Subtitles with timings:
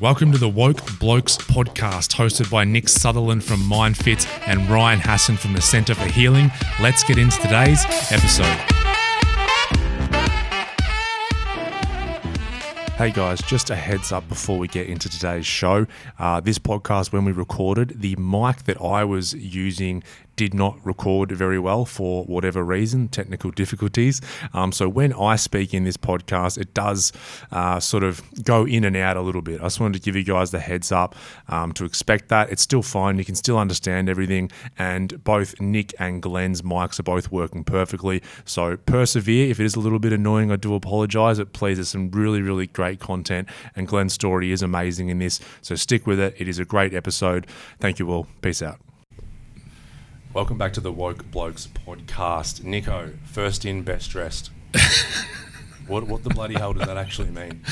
[0.00, 5.36] Welcome to the Woke Blokes podcast, hosted by Nick Sutherland from MindFit and Ryan Hassan
[5.36, 6.52] from the Centre for Healing.
[6.80, 8.44] Let's get into today's episode.
[12.96, 15.88] Hey guys, just a heads up before we get into today's show.
[16.16, 20.04] Uh, this podcast, when we recorded, the mic that I was using
[20.38, 24.20] did not record very well for whatever reason, technical difficulties.
[24.54, 27.12] Um, so when I speak in this podcast, it does
[27.50, 29.60] uh, sort of go in and out a little bit.
[29.60, 31.16] I just wanted to give you guys the heads up
[31.48, 32.52] um, to expect that.
[32.52, 33.18] It's still fine.
[33.18, 34.52] You can still understand everything.
[34.78, 38.22] And both Nick and Glenn's mics are both working perfectly.
[38.44, 39.50] So persevere.
[39.50, 41.40] If it is a little bit annoying, I do apologize.
[41.40, 43.48] It please, there's some really, really great content.
[43.74, 45.40] And Glenn's story is amazing in this.
[45.62, 46.36] So stick with it.
[46.38, 47.48] It is a great episode.
[47.80, 48.28] Thank you all.
[48.40, 48.87] Peace out.
[50.34, 52.62] Welcome back to the Woke Blokes podcast.
[52.62, 54.50] Nico, first in, best dressed.
[55.86, 57.62] what what the bloody hell does that actually mean?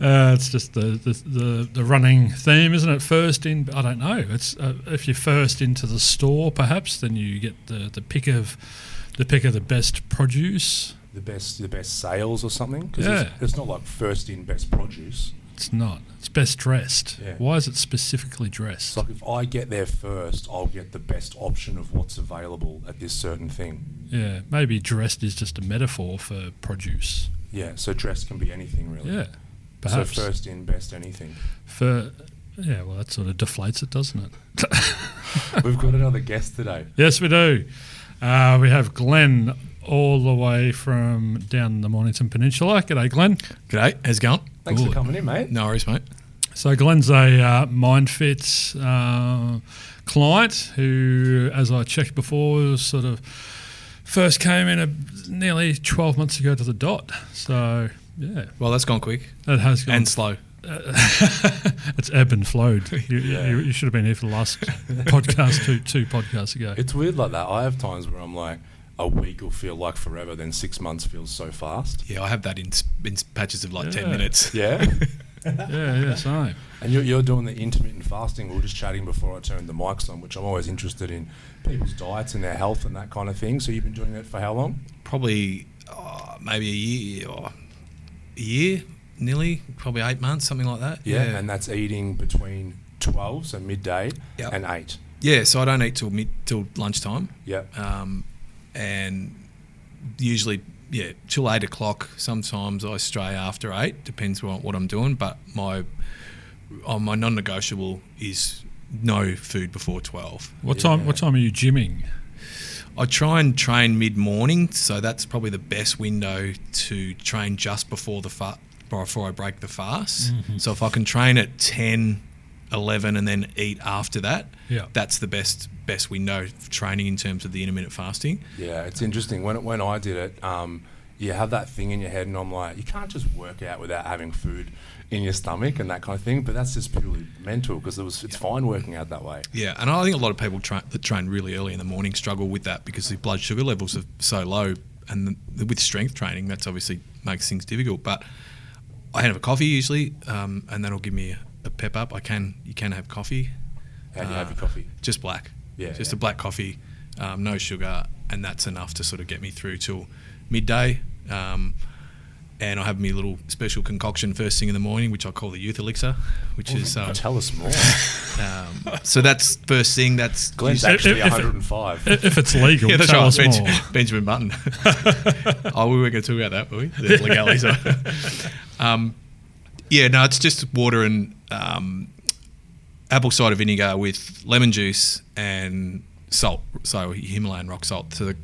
[0.00, 3.02] Uh, it's just the, the, the the running theme, isn't it?
[3.02, 4.24] First in, I don't know.
[4.28, 8.26] It's uh, if you're first into the store, perhaps then you get the, the pick
[8.28, 8.56] of
[9.18, 10.94] the pick of the best produce.
[11.12, 12.86] The best the best sales or something?
[12.86, 13.20] Because Yeah.
[13.34, 15.32] it's, it's not like first in, best produce.
[15.54, 16.00] It's not.
[16.18, 17.18] It's best dressed.
[17.22, 17.34] Yeah.
[17.38, 18.88] Why is it specifically dressed?
[18.88, 22.82] It's like if I get there first, I'll get the best option of what's available
[22.88, 23.84] at this certain thing.
[24.10, 27.28] yeah, maybe dressed is just a metaphor for produce.
[27.52, 29.10] Yeah, so dress can be anything really.
[29.10, 29.26] Yeah,
[29.80, 31.36] perhaps So first in, best anything.
[31.64, 32.10] for
[32.56, 32.82] yeah.
[32.82, 34.64] Well, that sort of deflates it, doesn't it?
[35.64, 36.86] We've got another guest today.
[36.96, 37.64] Yes, we do.
[38.22, 39.54] Uh, we have Glenn
[39.86, 42.82] all the way from down the Mornington Peninsula.
[42.82, 43.36] G'day, Glenn.
[43.68, 44.40] G'day, how's it going?
[44.64, 45.50] Thanks for coming in, mate.
[45.50, 46.02] No worries, mate.
[46.54, 49.60] So Glenn's a uh, MindFit uh,
[50.06, 53.20] client who, as I checked before, was sort of
[54.04, 54.88] first came in a,
[55.28, 57.10] nearly 12 months ago to the dot.
[57.32, 59.96] So, yeah, Well, that's gone quick it has gone.
[59.96, 60.36] and slow.
[61.98, 62.90] it's ebb and flowed.
[63.08, 64.60] You, you, you should have been here for the last
[65.06, 66.74] podcast, two, two podcasts ago.
[66.78, 67.46] It's weird like that.
[67.48, 68.60] I have times where I'm like,
[68.98, 72.08] a week will feel like forever, then six months feels so fast.
[72.08, 72.70] Yeah, I have that in,
[73.04, 74.02] in patches of like Yeah.
[74.02, 74.54] 10 minutes.
[74.54, 74.84] Yeah.
[75.44, 75.68] yeah,
[76.00, 76.54] yeah, same.
[76.80, 78.48] and you're, you're doing the intermittent fasting.
[78.48, 81.28] We were just chatting before I turned the mics on, which I'm always interested in
[81.68, 83.60] people's diets and their health and that kind of thing.
[83.60, 84.80] So you've been doing that for how long?
[85.04, 87.52] Probably uh, maybe a year or
[88.36, 88.82] a year,
[89.18, 91.00] nearly, probably eight months, something like that.
[91.04, 91.22] Yeah.
[91.24, 94.52] And that's eating between 12, so midday, Yep.
[94.54, 94.96] and 8.
[95.20, 97.28] yeah, so I don't eat till mid, till lunchtime.
[97.44, 97.64] Yeah.
[97.76, 98.24] Um,
[98.74, 99.34] and
[100.18, 102.08] usually, yeah, till eight o'clock.
[102.16, 105.14] Sometimes I stray after eight, depends on what I'm doing.
[105.14, 105.84] But my
[106.86, 108.64] oh, my non-negotiable is
[109.02, 110.52] no food before twelve.
[110.62, 111.06] What time?
[111.06, 112.04] What time are you gymming?
[112.96, 118.22] I try and train mid-morning, so that's probably the best window to train just before
[118.22, 118.58] the fa-
[118.88, 120.32] before I break the fast.
[120.32, 120.58] Mm-hmm.
[120.58, 122.22] So if I can train at 10,
[122.74, 124.86] 11 and then eat after that, Yeah.
[124.92, 128.42] that's the best best window for training in terms of the intermittent fasting.
[128.58, 129.42] Yeah, it's interesting.
[129.42, 130.82] When when I did it, um,
[131.18, 133.78] you have that thing in your head, and I'm like, you can't just work out
[133.80, 134.72] without having food
[135.10, 136.42] in your stomach and that kind of thing.
[136.42, 139.42] But that's just purely mental because it was it's fine working out that way.
[139.52, 141.84] Yeah, and I think a lot of people tra- that train really early in the
[141.84, 144.74] morning struggle with that because the blood sugar levels are so low,
[145.08, 148.02] and the, with strength training, that's obviously makes things difficult.
[148.02, 148.22] But
[149.14, 152.12] I have a coffee usually, um, and that'll give me a, a pep up.
[152.14, 153.50] I can you can have coffee,
[154.14, 154.86] How do you have Uh, your coffee?
[155.02, 156.16] just black, Yeah, just yeah.
[156.16, 156.78] a black coffee,
[157.18, 160.06] um, no sugar, and that's enough to sort of get me through till
[160.50, 161.00] midday.
[161.30, 161.74] Um,
[162.60, 165.50] and I have my little special concoction first thing in the morning, which I call
[165.50, 166.14] the youth elixir,
[166.54, 167.66] which is um, Tell us more.
[168.40, 170.14] um, so that's first thing.
[170.16, 172.06] That's Glenn's If- actually if- if- 105.
[172.06, 173.26] If it's legal, yeah, that's tell right.
[173.26, 173.68] us Benj- more.
[173.92, 174.52] Benjamin Button.
[175.74, 176.86] oh, we weren't going to talk about that, were we?
[176.86, 177.64] The legalities.
[178.78, 179.14] um,
[179.90, 182.08] yeah, no, it's just water and um,
[183.10, 186.60] apple cider vinegar with lemon juice and salt.
[186.82, 188.14] So Himalayan rock salt.
[188.14, 188.36] So the,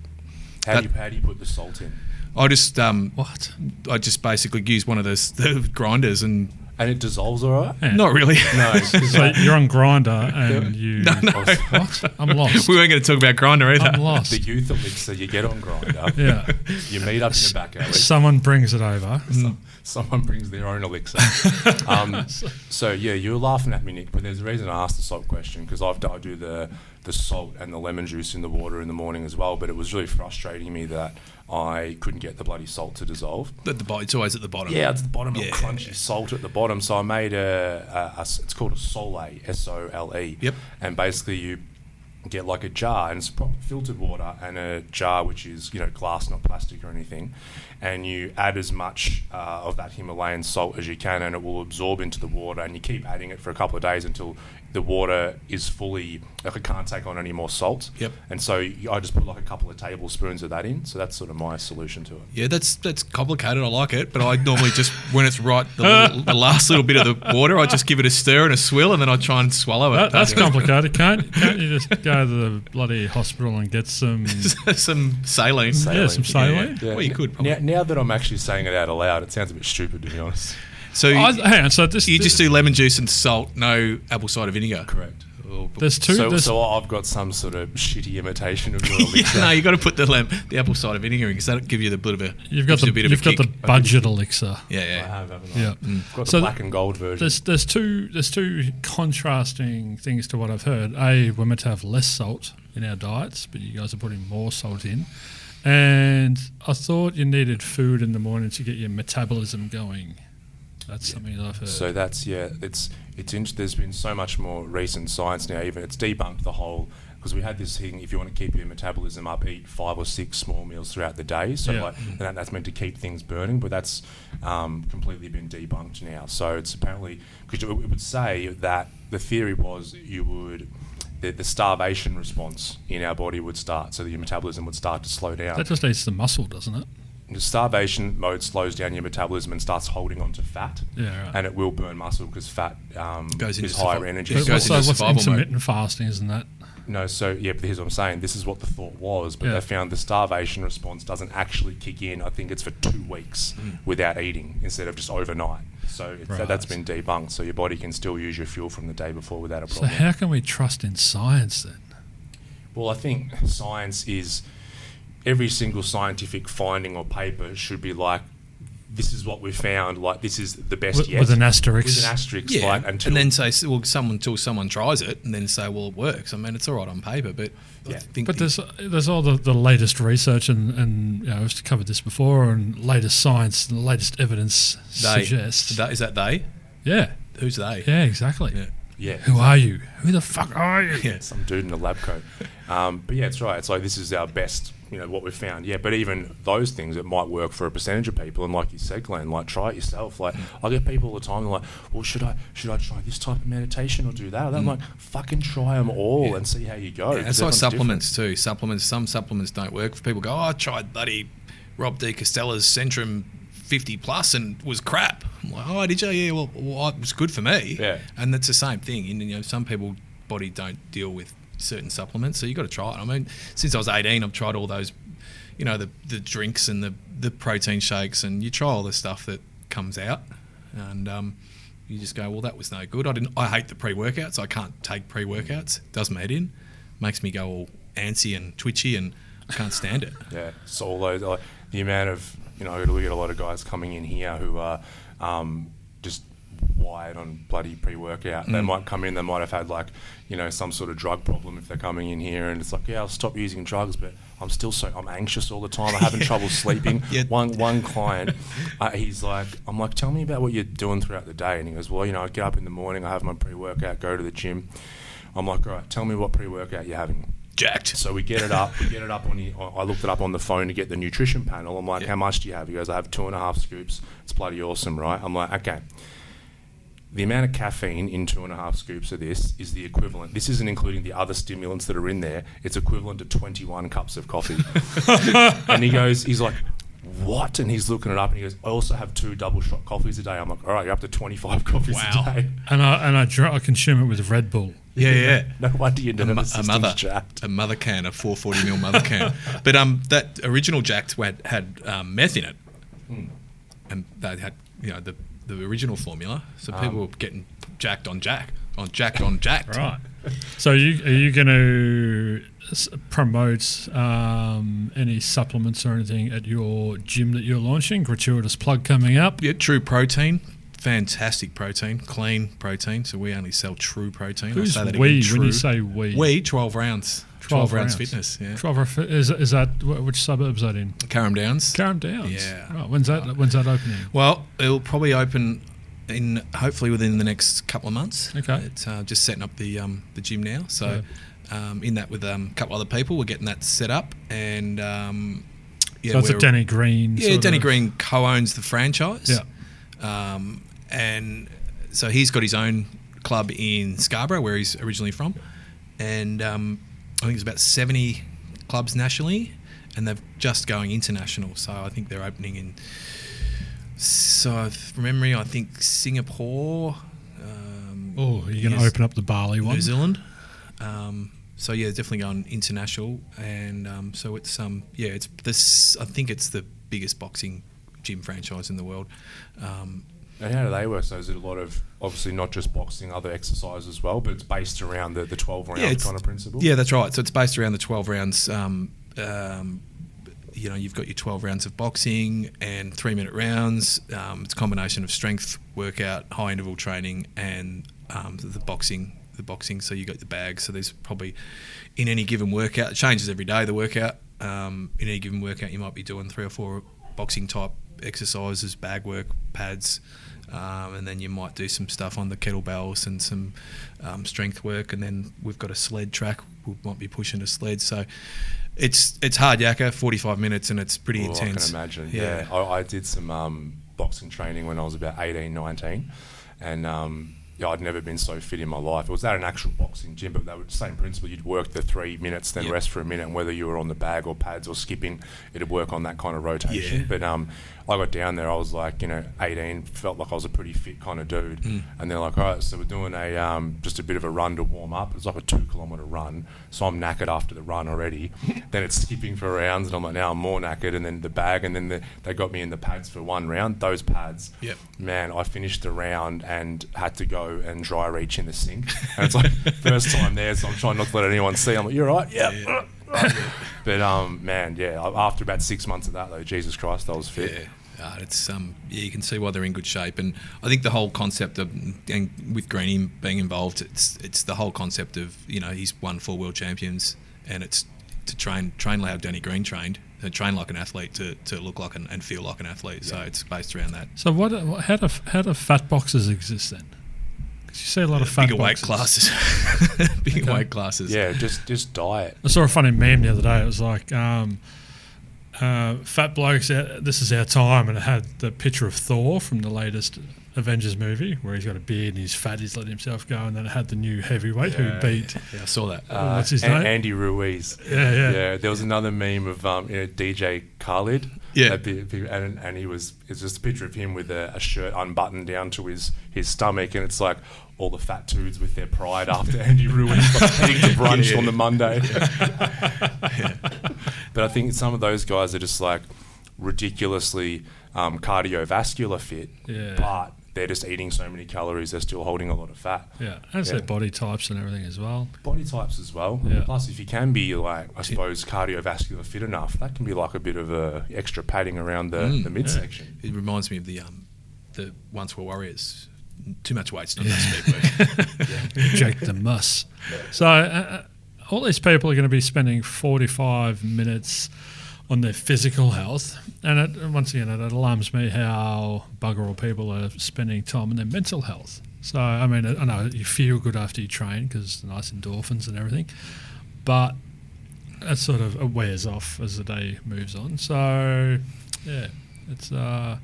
[0.66, 1.92] how, do you, how do you put the salt in?
[2.36, 3.52] I just um, What?
[3.90, 7.74] I just basically use one of those the grinders and And it dissolves all right?
[7.82, 7.94] Yeah.
[7.94, 8.36] not really.
[8.56, 11.02] No, So like- you're on Grindr and you.
[11.02, 11.32] No, no.
[11.70, 12.12] What?
[12.18, 12.68] I'm lost.
[12.68, 13.90] we weren't going to talk about Grindr either.
[13.90, 14.30] I'm lost.
[14.30, 16.16] the youth elixir you get on Grindr.
[16.16, 16.50] Yeah.
[16.88, 17.92] You meet up in the back alley.
[17.92, 19.20] Someone brings it over.
[19.30, 21.18] Some, someone brings their own elixir.
[21.86, 24.96] um, so yeah, you were laughing at me, Nick, but there's a reason I asked
[24.96, 26.70] the salt question because I've I do the
[27.04, 29.56] the salt and the lemon juice in the water in the morning as well.
[29.56, 31.16] But it was really frustrating me that
[31.50, 33.52] I couldn't get the bloody salt to dissolve.
[33.66, 34.72] At the bottom, it's always at the bottom.
[34.72, 35.46] Yeah, it's the bottom, Yeah.
[35.46, 35.50] yeah.
[35.52, 36.80] crunchy salt at the bottom.
[36.80, 40.36] So I made a it's called a sole, S O L E.
[40.40, 40.54] Yep.
[40.80, 41.58] And basically you
[42.28, 45.88] get like a jar and it's filtered water and a jar which is you know
[45.88, 47.32] glass, not plastic or anything,
[47.80, 51.42] and you add as much uh, of that Himalayan salt as you can, and it
[51.42, 54.04] will absorb into the water, and you keep adding it for a couple of days
[54.04, 54.36] until
[54.72, 57.90] the water is fully like it can't take on any more salt.
[57.98, 58.12] Yep.
[58.30, 60.84] And so I just put like a couple of tablespoons of that in.
[60.84, 62.22] So that's sort of my solution to it.
[62.32, 63.62] Yeah, that's that's complicated.
[63.62, 66.84] I like it, but I normally just when it's right, the, little, the last little
[66.84, 69.08] bit of the water, I just give it a stir and a swill, and then
[69.08, 69.96] I try and swallow it.
[69.96, 70.94] That, that's complicated.
[70.94, 74.26] Can't can't you just go to the bloody hospital and get some?
[74.26, 75.74] some saline.
[75.74, 76.78] Yeah, some saline.
[76.80, 76.94] Yeah.
[76.94, 77.52] Well, you could probably.
[77.52, 80.10] Now, now that I'm actually saying it out aloud, it sounds a bit stupid to
[80.10, 80.56] be honest.
[80.92, 81.70] So you, hang on.
[81.70, 84.84] So this, you just do lemon juice and salt, no apple cider vinegar.
[84.86, 85.24] Correct.
[85.50, 86.14] Or- There's two.
[86.14, 89.64] So, there's, so I've got some sort of shitty imitation of your yeah, no, you've
[89.64, 91.98] got to put the lem- the apple cider vinegar in because that'll give you the
[91.98, 94.56] bit of a you've got the a bit you've a got the budget elixir.
[94.68, 95.06] yeah I yeah.
[95.08, 95.60] have, haven't I?
[95.60, 95.74] Yeah.
[95.82, 95.96] Mm.
[95.98, 97.18] I've got the So black and gold version.
[97.18, 100.94] There's there's two there's two contrasting things to what I've heard.
[100.94, 104.28] A, we're meant to have less salt in our diets, but you guys are putting
[104.28, 105.06] more salt in.
[105.64, 110.14] And I thought you needed food in the morning to get your metabolism going.
[110.90, 111.68] That's something that I've heard.
[111.68, 115.62] So that's yeah, it's it's int- there's been so much more recent science now.
[115.62, 118.00] Even it's debunked the whole because we had this thing.
[118.00, 121.16] If you want to keep your metabolism up, eat five or six small meals throughout
[121.16, 121.54] the day.
[121.56, 121.82] So Yeah.
[121.82, 124.02] like that, that's meant to keep things burning, but that's
[124.42, 126.26] um, completely been debunked now.
[126.26, 130.68] So it's apparently because it would say that the theory was you would.
[131.20, 135.02] The, the starvation response in our body would start, so that your metabolism would start
[135.02, 135.58] to slow down.
[135.58, 136.86] that just eats the muscle, doesn't it?
[137.30, 141.34] The starvation mode slows down your metabolism and starts holding on to fat, Yeah, right.
[141.36, 144.34] and it will burn muscle because fat um, Goes into is higher survi- energy.
[144.34, 145.18] it But goes also, what's survival mode.
[145.28, 146.06] intermittent fasting?
[146.08, 146.46] Isn't that?
[146.86, 148.20] No, so yeah, but here's what I'm saying.
[148.20, 149.52] This is what the thought was, but Yeah.
[149.54, 152.20] they found the starvation response doesn't actually kick in.
[152.20, 153.54] I think it's for two weeks
[153.84, 155.62] without eating instead of just overnight.
[155.86, 157.30] So it's, that, has been debunked.
[157.30, 159.90] So your body can still use your fuel from the day before without a problem.
[159.90, 161.76] So how can we trust in science then?
[162.74, 164.42] Well, I think science is
[165.26, 168.22] every single scientific finding or paper should be like,
[168.92, 169.98] this is what we found.
[169.98, 171.20] Like this is the best With, yet.
[171.20, 171.86] with an asterisk.
[171.86, 175.00] With an asterisk, Yeah, like until and then say, s- well, someone until someone tries
[175.00, 176.34] it, and then say, well, it works.
[176.34, 177.50] I mean, it's all right on paper, but
[177.86, 177.98] I Yeah.
[178.00, 178.46] think But the-
[178.78, 182.50] there's there's all the, the latest research and, and you know, we've covered this before
[182.50, 185.76] and latest science and the latest evidence they, suggests.
[185.76, 186.44] that, is that they?
[186.82, 187.84] yeah, Who's they?
[187.86, 188.52] yeah, exactly.
[188.56, 188.66] Yeah.
[188.98, 189.78] yeah, Who are you?
[190.00, 190.96] Who the fuck are you?
[191.04, 191.20] Yeah.
[191.20, 192.22] some dude in a lab coat.
[192.68, 193.56] Um, but yeah, it's right.
[193.58, 195.66] It's like this is our best, you know, what we've found.
[195.66, 198.44] Yeah, but even those things, it might work for a percentage of people.
[198.44, 200.18] And like you said, Glenn, like try it yourself.
[200.18, 203.00] Like I get people all the time they're like, well, should I should I try
[203.04, 204.48] this type of meditation or do that?
[204.48, 204.68] And I'm mm.
[204.68, 206.36] like, fucking try them all Yeah.
[206.36, 207.12] and see how you go.
[207.12, 208.34] Yeah, it's like supplements too.
[208.36, 208.84] Supplements.
[208.84, 210.02] Some supplements don't work.
[210.02, 211.30] People go, oh, I tried bloody
[211.76, 215.24] Rob de Castella's Centrum 50 plus and was crap.
[215.44, 216.08] I'm like, oh, did you?
[216.08, 217.76] Yeah, well, well, it was good for me.
[217.78, 217.98] Yeah.
[218.18, 219.08] And that's the same thing.
[219.08, 219.94] And, you know, some people
[220.28, 222.96] body don't deal with certain supplements, so you got to try it.
[222.98, 224.92] I mean, since I was 18, I've tried all those,
[225.56, 228.92] you know, the the drinks and the the protein shakes, and you try all the
[228.92, 230.22] stuff that comes out,
[230.74, 231.36] and um,
[231.88, 233.06] you just go, well, that was no good.
[233.06, 233.32] I didn't.
[233.36, 234.38] I hate the pre workouts.
[234.38, 235.80] I can't take pre workouts.
[235.92, 236.52] Does my head in.
[237.00, 239.12] Makes me go all antsy and twitchy, and
[239.48, 240.12] I can't stand it.
[240.32, 240.52] Yeah.
[240.66, 241.40] So all those, like,
[241.72, 244.58] the amount of, you know, we get a lot of guys coming in here who
[244.58, 244.80] are
[245.20, 245.72] um,
[246.02, 246.22] just
[246.76, 248.46] wired on bloody pre-workout.
[248.46, 248.64] They Mm.
[248.64, 249.86] might come in, they might have had like,
[250.28, 252.88] you know, some sort of drug problem if they're coming in here, and it's like,
[252.88, 255.94] yeah, I'll stop using drugs, but I'm still so I'm anxious all the time.
[255.94, 257.02] I'm having trouble sleeping.
[257.10, 257.24] Yeah.
[257.28, 258.30] One one client,
[258.80, 261.68] uh, he's like, I'm like, tell me about what you're doing throughout the day, and
[261.68, 264.00] he goes, well, you know, I get up in the morning, I have my pre-workout,
[264.00, 264.68] go to the gym.
[265.34, 267.32] I'm like, all right, tell me what pre-workout you're having.
[267.56, 267.88] Jacked.
[267.88, 268.78] So we get it up.
[268.80, 269.52] We get it up on the.
[269.58, 271.76] I looked it up on the phone to get the nutrition panel.
[271.76, 272.08] I'm like, Yeah.
[272.08, 272.68] how much do you have?
[272.68, 274.00] He goes, I have two and a half scoops.
[274.22, 275.20] It's bloody awesome, right?
[275.22, 275.80] I'm like, okay.
[277.12, 280.32] The amount of caffeine in two and a half scoops of this is the equivalent.
[280.32, 282.44] This isn't including the other stimulants that are in there.
[282.62, 284.58] It's equivalent to 21 cups of coffee.
[285.68, 286.54] and he goes, he's like,
[287.24, 287.58] what?
[287.58, 290.18] And he's looking it up and he goes, I also have two double shot coffees
[290.20, 290.32] a day.
[290.38, 292.24] I'm like, all right, you're up to 25 coffees Wow.
[292.28, 292.48] a day.
[292.68, 294.74] And I and I, dr- I consume it with Red Bull.
[294.94, 295.44] Yeah, yeah.
[295.58, 297.42] No wonder your a, nervous mo- a mother, jacked.
[297.42, 299.32] a mother can, a 440 ml mother can.
[299.64, 302.56] But um, that original Jacked had, had um, meth in it,
[303.88, 304.52] and they had
[304.82, 305.14] you know the
[305.54, 306.42] the original formula.
[306.58, 307.46] So people were getting
[307.78, 309.76] jacked on Jack, on jacked on jacked.
[309.76, 309.98] Right.
[310.58, 312.42] So you are you going to
[313.08, 318.02] promote um, any supplements or anything at your gym that you're launching?
[318.02, 319.42] Gratuitous plug coming up.
[319.42, 320.40] Yeah, True Protein,
[320.78, 323.04] fantastic protein, clean protein.
[323.04, 324.50] So we only sell True Protein.
[324.50, 326.14] I'll Who's say that we again, when you say we?
[326.14, 328.38] we 12 rounds, 12, rounds fitness.
[328.40, 330.92] Yeah, 12 rounds fi- is, is that wh- which suburb's that in?
[331.08, 331.72] Carrum Downs.
[331.74, 332.32] Carrum Downs.
[332.44, 332.72] Yeah.
[332.74, 332.88] Right.
[332.88, 333.36] When's that?
[333.36, 333.98] When's that opening?
[334.12, 335.62] Well, it'll probably open
[336.08, 338.34] in hopefully within the next couple of months.
[338.34, 338.56] Okay.
[338.64, 340.64] It's uh, just setting up the um, the gym now.
[340.68, 341.02] So
[341.52, 343.16] um, in that with um, a couple other people.
[343.18, 345.44] We're getting that set up, and um,
[346.02, 347.16] yeah, so it's a Danny Green.
[347.16, 349.28] yeah, Danny of- Green co-owns the franchise.
[349.30, 350.34] Yeah.
[350.34, 351.48] Um, and
[351.92, 352.86] so he's got his own
[353.22, 355.34] club in Scarborough, where he's originally from,
[355.98, 356.80] and um,
[357.22, 358.22] I think there's about 70
[358.68, 359.52] clubs nationally,
[359.96, 361.54] and they're just going international.
[361.54, 362.74] So I think they're opening in.
[363.96, 366.96] So from memory, I think Singapore.
[367.42, 369.74] Um, Oh, you're going to open up the Bali one.
[369.74, 370.20] New Zealand.
[370.80, 375.94] Um, so yeah, definitely going international, and um, so it's um yeah, it's this.
[375.98, 377.62] I think it's the biggest boxing
[378.02, 379.06] gym franchise in the world.
[379.60, 380.06] Um,
[380.40, 381.04] And how do they work?
[381.04, 384.32] So is it a lot of obviously not just boxing, other exercise as well, but
[384.32, 386.62] it's based around the, the twelve round it's- kind of principle.
[386.62, 387.12] Yeah, that's right.
[387.12, 388.48] So it's based around the 12 rounds.
[388.48, 389.82] Um, um,
[390.52, 394.00] you know, you've got your 12 rounds of boxing and three minute rounds.
[394.12, 399.12] Um, it's a combination of strength workout, high interval training, and um, the, the boxing.
[399.36, 399.80] The boxing.
[399.80, 400.60] So you got the bag.
[400.60, 401.34] So there's probably
[401.96, 403.64] in any given workout, it changes every day.
[403.64, 404.16] The workout.
[404.40, 406.82] Um, in any given workout, you might be doing three or four
[407.14, 410.00] boxing type exercises, bag work, pads,
[410.52, 413.52] um, and then you might do some stuff on the kettlebells and some
[414.02, 414.92] um, strength work.
[414.92, 416.40] And then we've got a sled track.
[416.66, 417.80] We might be pushing a sled.
[417.80, 418.04] So
[418.76, 421.66] it's it's hard yakka, 45 minutes, and it's pretty Well, I intense.
[421.70, 422.10] can imagine.
[422.12, 426.10] Yeah, I, I did some um, boxing training when I was about 18, 19,
[426.60, 429.08] and um, yeah, I'd never been so fit in my life.
[429.10, 431.28] It was at an actual boxing gym, but they were the same principle.
[431.28, 432.72] You'd work the three minutes, then Yep.
[432.72, 435.22] rest for a minute, and whether you were on the bag or pads or skipping,
[435.52, 437.00] it'd work on that kind of rotation.
[437.00, 437.06] Yeah.
[437.06, 437.48] But um,
[437.90, 440.48] I got down there, I was like, you know, 18, felt like I was a
[440.48, 441.60] pretty fit kind of dude.
[441.62, 441.82] Mm.
[441.98, 444.30] And they're like, all right, so we're doing a um, just a bit of a
[444.30, 445.12] run to warm up.
[445.16, 448.30] It's like a two kilometre run, so I'm knackered after the run already.
[448.70, 450.94] then it's skipping for rounds, and I'm like, now I'm more knackered.
[450.94, 453.48] And then the bag, and then the, they got me in the pads for one
[453.48, 453.80] round.
[453.80, 454.76] Those pads, Yep.
[454.98, 458.86] man, I finished the round and had to go and dry reach in the sink.
[459.16, 459.50] And it's like
[459.82, 461.74] first time there, so I'm trying not to let anyone see.
[461.74, 462.84] I'm like, you're right, yeah.
[463.84, 465.02] but um, man, yeah.
[465.14, 467.50] After about six months of that, though, Jesus Christ, I was fit.
[467.52, 467.68] Yeah.
[468.00, 470.82] Uh, it's um, yeah, you can see why they're in good shape, and I think
[470.82, 471.70] the whole concept of
[472.08, 476.18] and with Greeny being involved, it's it's the whole concept of you know he's won
[476.18, 477.16] four world champions,
[477.46, 477.84] and it's
[478.26, 481.60] to train train like how Danny Green trained, and train like an athlete to, to
[481.60, 483.04] look like an, and feel like an athlete.
[483.04, 484.08] So it's based around that.
[484.14, 484.52] So what?
[484.82, 486.84] How do how do fat boxes exist then?
[487.66, 489.30] Because you see a lot of fat Bigger weight classes,
[490.24, 490.52] bigger Okay.
[490.52, 491.12] weight classes.
[491.12, 492.36] Yeah, just just diet.
[492.44, 493.60] I saw a funny meme the other day.
[493.62, 494.58] It was like, um,
[495.60, 499.40] uh, "Fat blokes, uh, this is our time," and it had the picture of Thor
[499.40, 500.18] from the latest
[500.56, 503.54] Avengers movie, where he's got a beard and he's fat, he's let himself go, and
[503.56, 504.78] then it had the new heavyweight Yeah.
[504.78, 505.34] who beat.
[505.54, 506.04] Yeah, I saw that.
[506.10, 506.86] Oh, what's his An- name?
[506.86, 507.78] Andy Ruiz.
[507.88, 508.30] Yeah, yeah.
[508.32, 511.30] Yeah, there was another meme of um, you know, DJ Khalid.
[511.54, 511.70] Yeah.
[511.70, 514.52] That bit- bit- and, and he was it's just a picture of him with a,
[514.54, 517.38] a shirt unbuttoned down to his, his stomach, and it's like
[517.80, 520.10] all the fat dudes with their pride after Andy Ruiz
[520.40, 521.38] like, heading to brunch Yeah.
[521.38, 522.00] on the Monday.
[524.32, 526.02] But I think some of those guys are just like
[526.58, 529.94] ridiculously um, cardiovascular fit, Yeah.
[529.98, 533.08] but they're just eating so many calories, they're still holding a lot of fat.
[533.18, 533.78] Yeah, and it's Yeah.
[533.78, 535.28] their body types and everything as well.
[535.42, 536.40] body types as well.
[536.44, 536.62] Yeah.
[536.64, 540.34] Plus, if you can be like, I suppose, cardiovascular fit enough, that can be like
[540.34, 543.18] a bit of a extra padding around the, Mm, the midsection.
[543.22, 544.26] It reminds me of the um,
[544.74, 546.08] the once were warriors.
[546.62, 548.28] Too much weight's not enough speed work.
[548.76, 549.86] Inject the muss.
[550.30, 551.02] So uh, uh,
[551.50, 554.48] all these people are going to be spending 45 minutes
[555.10, 556.38] on their physical health.
[556.62, 560.96] And it, once again, it alarms me how bugger all people are spending time on
[560.96, 561.82] their mental health.
[562.00, 565.76] So, I mean, I know you feel good after you train because nice endorphins and
[565.76, 566.08] everything,
[566.84, 567.14] but
[568.00, 570.56] that sort of it wears off as the day moves on.
[570.56, 571.38] So,
[571.84, 572.06] yeah,
[572.48, 573.18] it's uh,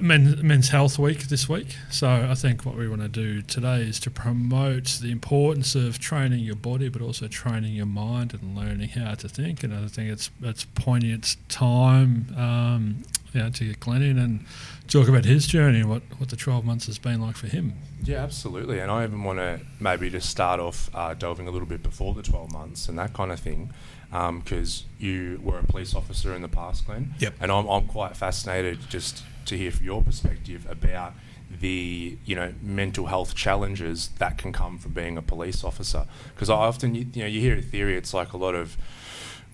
[0.00, 1.76] men, Men's Health Week this week.
[1.90, 5.98] So I think what we want to do today is to promote the importance of
[5.98, 9.62] training your body, but also training your mind and learning how to think.
[9.62, 14.44] And I think it's it's poignant time, um, you know, to get Glenn in and
[14.88, 17.74] talk about his journey and what, what the 12 months has been like for him.
[18.02, 18.78] Yeah, absolutely.
[18.78, 22.14] And I even want to maybe just start off uh, delving a little bit before
[22.14, 23.72] the 12 months and that kind of thing.
[24.10, 27.12] Because you were a police officer in the past, Glenn.
[27.18, 27.34] Yep.
[27.40, 31.14] And I'm, I'm quite fascinated just to hear from your perspective about
[31.60, 36.06] the you know mental health challenges that can come from being a police officer.
[36.34, 38.76] Because I often you, you know you hear a theory, it's like a lot of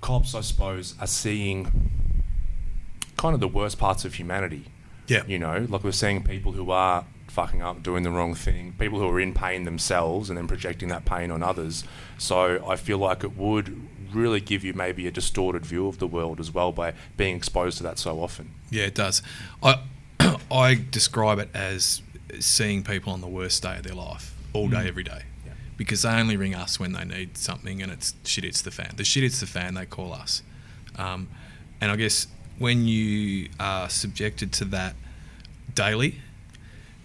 [0.00, 1.90] cops, I suppose, are seeing
[3.16, 4.66] kind of the worst parts of humanity.
[5.06, 5.22] Yeah.
[5.26, 8.98] You know, like we're seeing people who are fucking up, doing the wrong thing, people
[8.98, 11.84] who are in pain themselves and then projecting that pain on others.
[12.18, 16.06] So I feel like it would really give you maybe a distorted view of the
[16.06, 18.52] world as well by being exposed to that so often.
[18.70, 19.22] Yeah, it does.
[19.62, 19.80] I
[20.50, 22.02] I describe it as
[22.40, 25.22] seeing people on the worst day of their life all day, every day,
[25.76, 28.92] because they only ring us when they need something and it's shit It's the fan.
[28.96, 30.42] The shit It's the fan, they call us.
[30.96, 31.28] Um,
[31.80, 32.26] and I guess
[32.58, 34.94] when you are subjected to that
[35.74, 36.20] daily,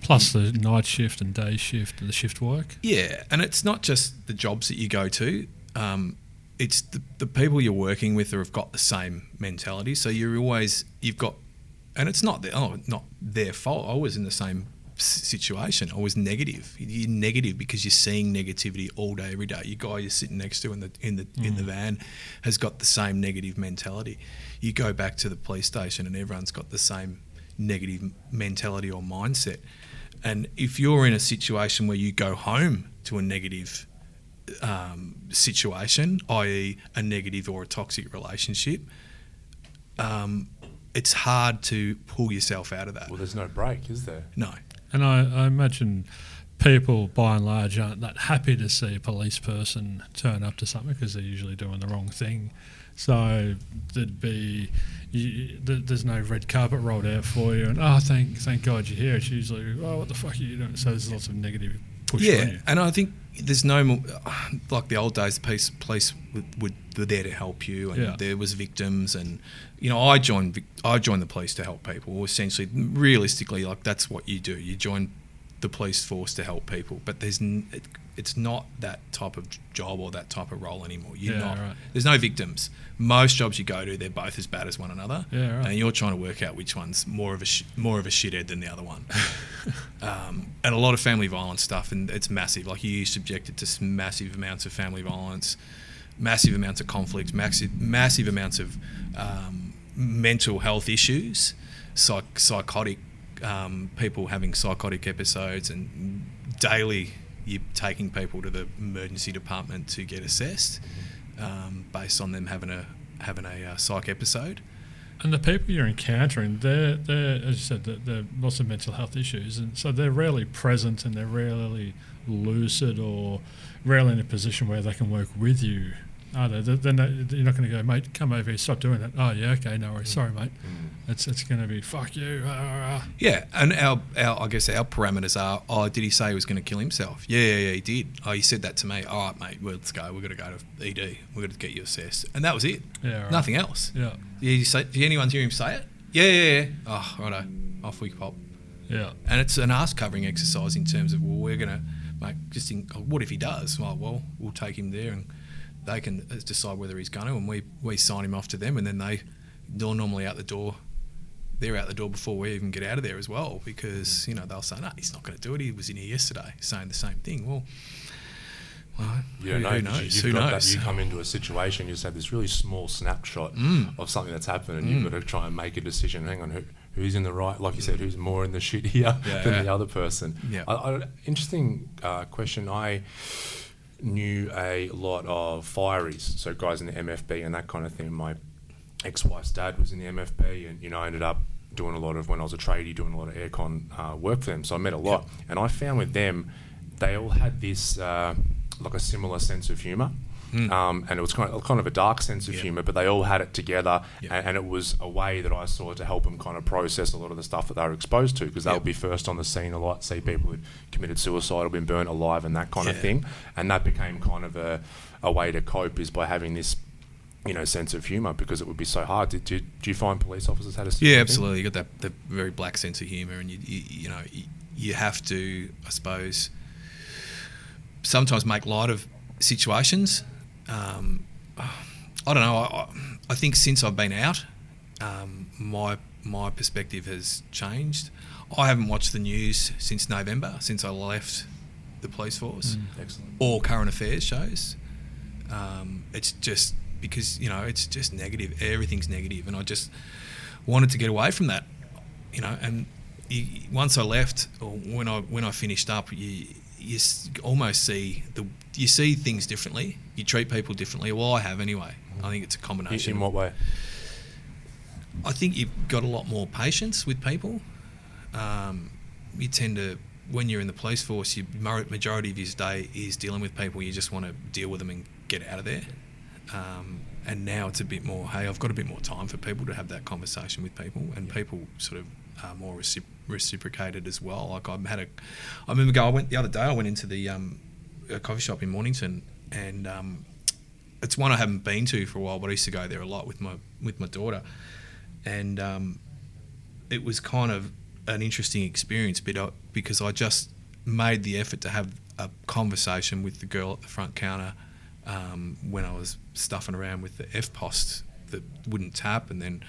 [0.01, 2.77] Plus the night shift and day shift and the shift work.
[2.83, 5.47] yeah, and it's not just the jobs that you go to.
[5.75, 6.17] Um,
[6.59, 9.95] it's the, the people you're working with who have got the same mentality.
[9.95, 11.35] So you're always you've got,
[11.95, 13.87] and it's not their, oh not their fault.
[13.89, 15.91] I was in the same situation.
[15.95, 16.75] I was negative.
[16.79, 19.61] You're negative because you're seeing negativity all day, every day.
[19.65, 21.67] Your guy you're sitting next to in the in the in the mm.
[21.67, 21.99] van
[22.41, 24.19] has got the same negative mentality.
[24.59, 27.21] You go back to the police station and everyone's got the same
[27.57, 29.57] negative mentality or mindset.
[30.23, 33.85] And if you're in a situation where you go home to a negative
[34.61, 38.81] um, situation, i.e., a negative or a toxic relationship,
[39.99, 40.47] um,
[40.93, 43.09] it's hard to pull yourself out of that.
[43.09, 44.23] Well, there's no break, is there?
[44.35, 44.51] No.
[44.93, 46.05] And I, I imagine
[46.59, 50.65] people, by and large, aren't that happy to see a police person turn up to
[50.65, 52.51] something because they're usually doing the wrong thing.
[52.95, 53.53] So
[53.93, 54.71] there'd be,
[55.11, 58.89] you, th- there's no red carpet rolled out for you, and oh, thank thank God
[58.89, 59.15] you're here.
[59.17, 60.75] It's usually, oh, what the fuck are you doing?
[60.77, 61.73] So there's lots of negative
[62.07, 62.59] push on Yeah, you.
[62.65, 63.99] and I think there's no more
[64.69, 65.35] like the old days.
[65.35, 68.15] The police, police would, would were there to help you, and Yeah.
[68.17, 69.39] there was victims, and
[69.79, 70.61] you know, I joined.
[70.83, 72.23] I joined the police to help people.
[72.23, 74.57] Essentially, realistically, like that's what you do.
[74.57, 75.11] You join
[75.61, 77.83] the police force to help people, but there's n- it,
[78.15, 81.13] it's not that type of job or that type of role anymore.
[81.15, 81.57] You're Yeah, not.
[81.59, 81.75] right.
[81.93, 82.69] There's no victims.
[82.99, 85.67] Most jobs you go to, they're both as bad as one another, Yeah, right.
[85.67, 88.09] and you're trying to work out which one's more of a sh- more of a
[88.09, 89.05] shithead than the other one.
[90.01, 92.67] um, and a lot of family violence stuff, and it's massive.
[92.67, 95.57] Like you're subjected to massive amounts of family violence,
[96.17, 98.77] massive amounts of conflict, massive massive amounts of
[99.15, 101.53] um, mental health issues,
[101.93, 102.97] psych- psychotic
[103.43, 106.25] um, people having psychotic episodes, and
[106.59, 107.11] daily
[107.45, 110.81] you're taking people to the emergency department to get assessed
[111.39, 112.85] um, based on them having a
[113.19, 114.61] having a uh, psych episode.
[115.21, 118.93] And the people you're encountering, they're, they're as you said, they're, they're lots of mental
[118.93, 121.95] health issues, and so they're rarely present and they're rarely
[122.27, 123.41] lucid or
[123.83, 125.93] rarely in a position where they can work with you.
[126.35, 126.61] Are they?
[126.61, 129.11] They're, they're not, you're not going to go, mate, come over here, stop doing that.
[129.17, 130.09] Oh, yeah, okay, no worries.
[130.09, 130.51] Sorry, mate.
[131.09, 132.43] It's, it's going to be, fuck you.
[132.45, 133.07] ah, ah, ah.
[133.17, 135.61] Yeah, and our, our I guess our parameters are.
[135.69, 137.23] Oh, did he say he was going to kill himself?
[137.29, 138.07] Yeah, yeah, yeah, he did.
[138.25, 139.03] Oh, he said that to me.
[139.05, 140.11] All right, mate, well, let's go.
[140.11, 141.17] We've got to go to ED.
[141.33, 142.81] We've got to get you assessed, and that was it.
[143.01, 143.31] Yeah, right.
[143.31, 143.93] Nothing else.
[143.95, 145.83] Yeah, Did, you say, did anyone hear him say it?
[146.11, 146.67] Yeah, yeah, yeah.
[146.87, 147.45] Oh, righto.
[147.85, 148.33] Off we pop.
[148.89, 149.11] yeah.
[149.29, 151.81] And it's an ass covering exercise in terms of well, we're going to
[152.19, 153.79] make just think, oh, what if he does?
[153.79, 155.25] Well, well, we'll take him there and
[155.85, 158.57] they can uh, decide whether he's going to, and we we sign him off to
[158.57, 159.21] them, and then they
[159.69, 160.75] they're normally out the door.
[161.59, 164.33] They're out the door before we even get out of there as well, because you
[164.35, 165.61] know they'll say, "No, he's not going to do it.
[165.61, 167.63] He was in here yesterday saying the same thing." Well,
[168.99, 170.15] well, You who, who knows?
[170.15, 170.67] You've Who got knows?
[170.69, 173.97] That, you come into a situation, you just have this really small snapshot Mm.
[173.99, 176.25] of something that's happened, and you've got to try and make a decision.
[176.25, 176.63] Hang on, who,
[176.95, 177.59] who's in the right?
[177.61, 179.63] Like you said, who's more in the shit here Yeah, than yeah.
[179.63, 180.35] the other person?
[180.49, 180.63] Yeah.
[180.67, 182.67] I, I, interesting uh, question.
[182.69, 183.03] I
[184.01, 188.11] knew a lot of fireys, so guys in the MFB and that kind of thing.
[188.11, 188.35] My
[189.05, 191.41] ex-wife's dad was in the MFB, and you know, I ended up
[191.73, 194.15] doing a lot of when I was a tradie, doing a lot of aircon uh,
[194.15, 194.63] work for them.
[194.63, 196.51] So I met a lot, and I found with them,
[196.99, 198.33] they all had this uh,
[198.79, 200.11] like a similar sense of humour.
[200.71, 202.61] Um, and it was kind of, kind of a dark sense of Yeah.
[202.61, 204.33] humour, but they all had it together, Yeah.
[204.33, 207.11] and, and it was a way that I saw to help them kind of process
[207.11, 209.27] a lot of the stuff that they were exposed to, because they'll would be first
[209.27, 212.55] on the scene a lot, see people who'd committed suicide or been burnt alive and
[212.55, 213.25] that kind of thing,
[213.57, 214.79] and that became kind of a,
[215.21, 216.77] a way to cope is by having this,
[217.47, 219.29] you know, sense of humour, because it would be so hard.
[219.29, 221.59] Did, did, do you find police officers had a Yeah, absolutely.
[221.59, 224.43] You got that the very black sense of humour, and you, you you know you,
[224.75, 226.49] you have to, I suppose,
[228.03, 229.07] sometimes make light of
[229.39, 230.23] situations.
[230.69, 231.25] Um,
[231.57, 232.57] I don't know.
[232.57, 232.89] I, I-
[233.29, 234.45] I think since I've been out,
[235.01, 238.09] um, my my perspective has changed.
[238.57, 241.45] I haven't watched the news since November, since I left
[241.99, 243.31] the police force Excellent.
[243.39, 244.77] or current affairs shows.
[245.51, 248.61] Um, it's just because you know it's just negative.
[248.61, 249.91] Everything's negative, and I just
[250.65, 251.65] wanted to get away from that.
[252.33, 252.85] You know, and
[253.29, 256.47] you, once I left, or when I when I finished up, you
[256.79, 256.99] you
[257.43, 259.97] almost see the you see things differently.
[260.15, 261.11] You treat people differently.
[261.11, 261.95] Well, I have anyway.
[262.23, 263.13] I think it's a combination.
[263.13, 263.51] in what way?
[265.25, 267.61] I think you've got a lot more patience with people.
[268.33, 268.91] Um,
[269.37, 269.97] you tend to,
[270.31, 273.81] when you're in the police force, your majority of your day is dealing with people.
[273.81, 275.81] You just want to deal with them and get out of there.
[276.53, 278.27] Um, and now it's a bit more.
[278.29, 281.03] Hey, I've got a bit more time for people to have that conversation with people,
[281.15, 282.05] and people sort of
[282.43, 284.49] are more recip- reciprocated as well.
[284.51, 285.07] Like I had a,
[285.67, 286.05] I remember go.
[286.05, 286.61] I went the other day.
[286.61, 287.59] I went into the um,
[288.09, 290.25] a coffee shop in Mornington, and um,
[291.03, 293.01] it's one I haven't been to for a while, but I used to go there
[293.01, 294.41] a lot with my with my daughter,
[295.25, 295.99] and um,
[296.89, 297.71] it was kind of
[298.07, 300.49] an interesting experience, but I, because I just
[300.85, 304.53] made the effort to have a conversation with the girl at the front counter
[305.07, 309.63] um, when I was stuffing around with the EFTPOS that wouldn't tap, and then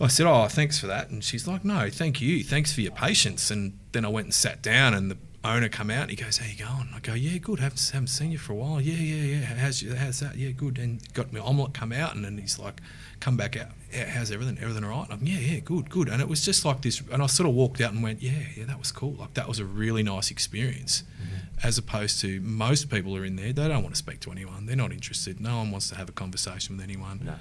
[0.00, 2.92] I said, "Oh, thanks for that," and she's like, "No, thank you, thanks for your
[2.92, 6.16] patience." And then I went and sat down, and the owner come out and he
[6.16, 7.60] goes, "How you going?" I go, "Yeah, good.
[7.60, 8.80] Haven't haven't seen you for a while.
[8.80, 9.44] Yeah, yeah, yeah.
[9.44, 10.36] How's you, how's that?
[10.36, 12.80] Yeah, good." And got my omelette come out, and then he's like,
[13.20, 13.68] "Come back out.
[13.92, 14.58] How's everything?
[14.60, 17.22] Everything all right?" I'm, "Yeah, yeah, good, good." And it was just like this, and
[17.22, 19.12] I sort of walked out and went, "Yeah, yeah, that was cool.
[19.12, 21.66] Like that was a really nice experience." Mm-hmm.
[21.66, 24.66] As opposed to most people are in there, they don't want to speak to anyone.
[24.66, 25.40] They're not interested.
[25.40, 27.20] No one wants to have a conversation with anyone.
[27.24, 27.34] No.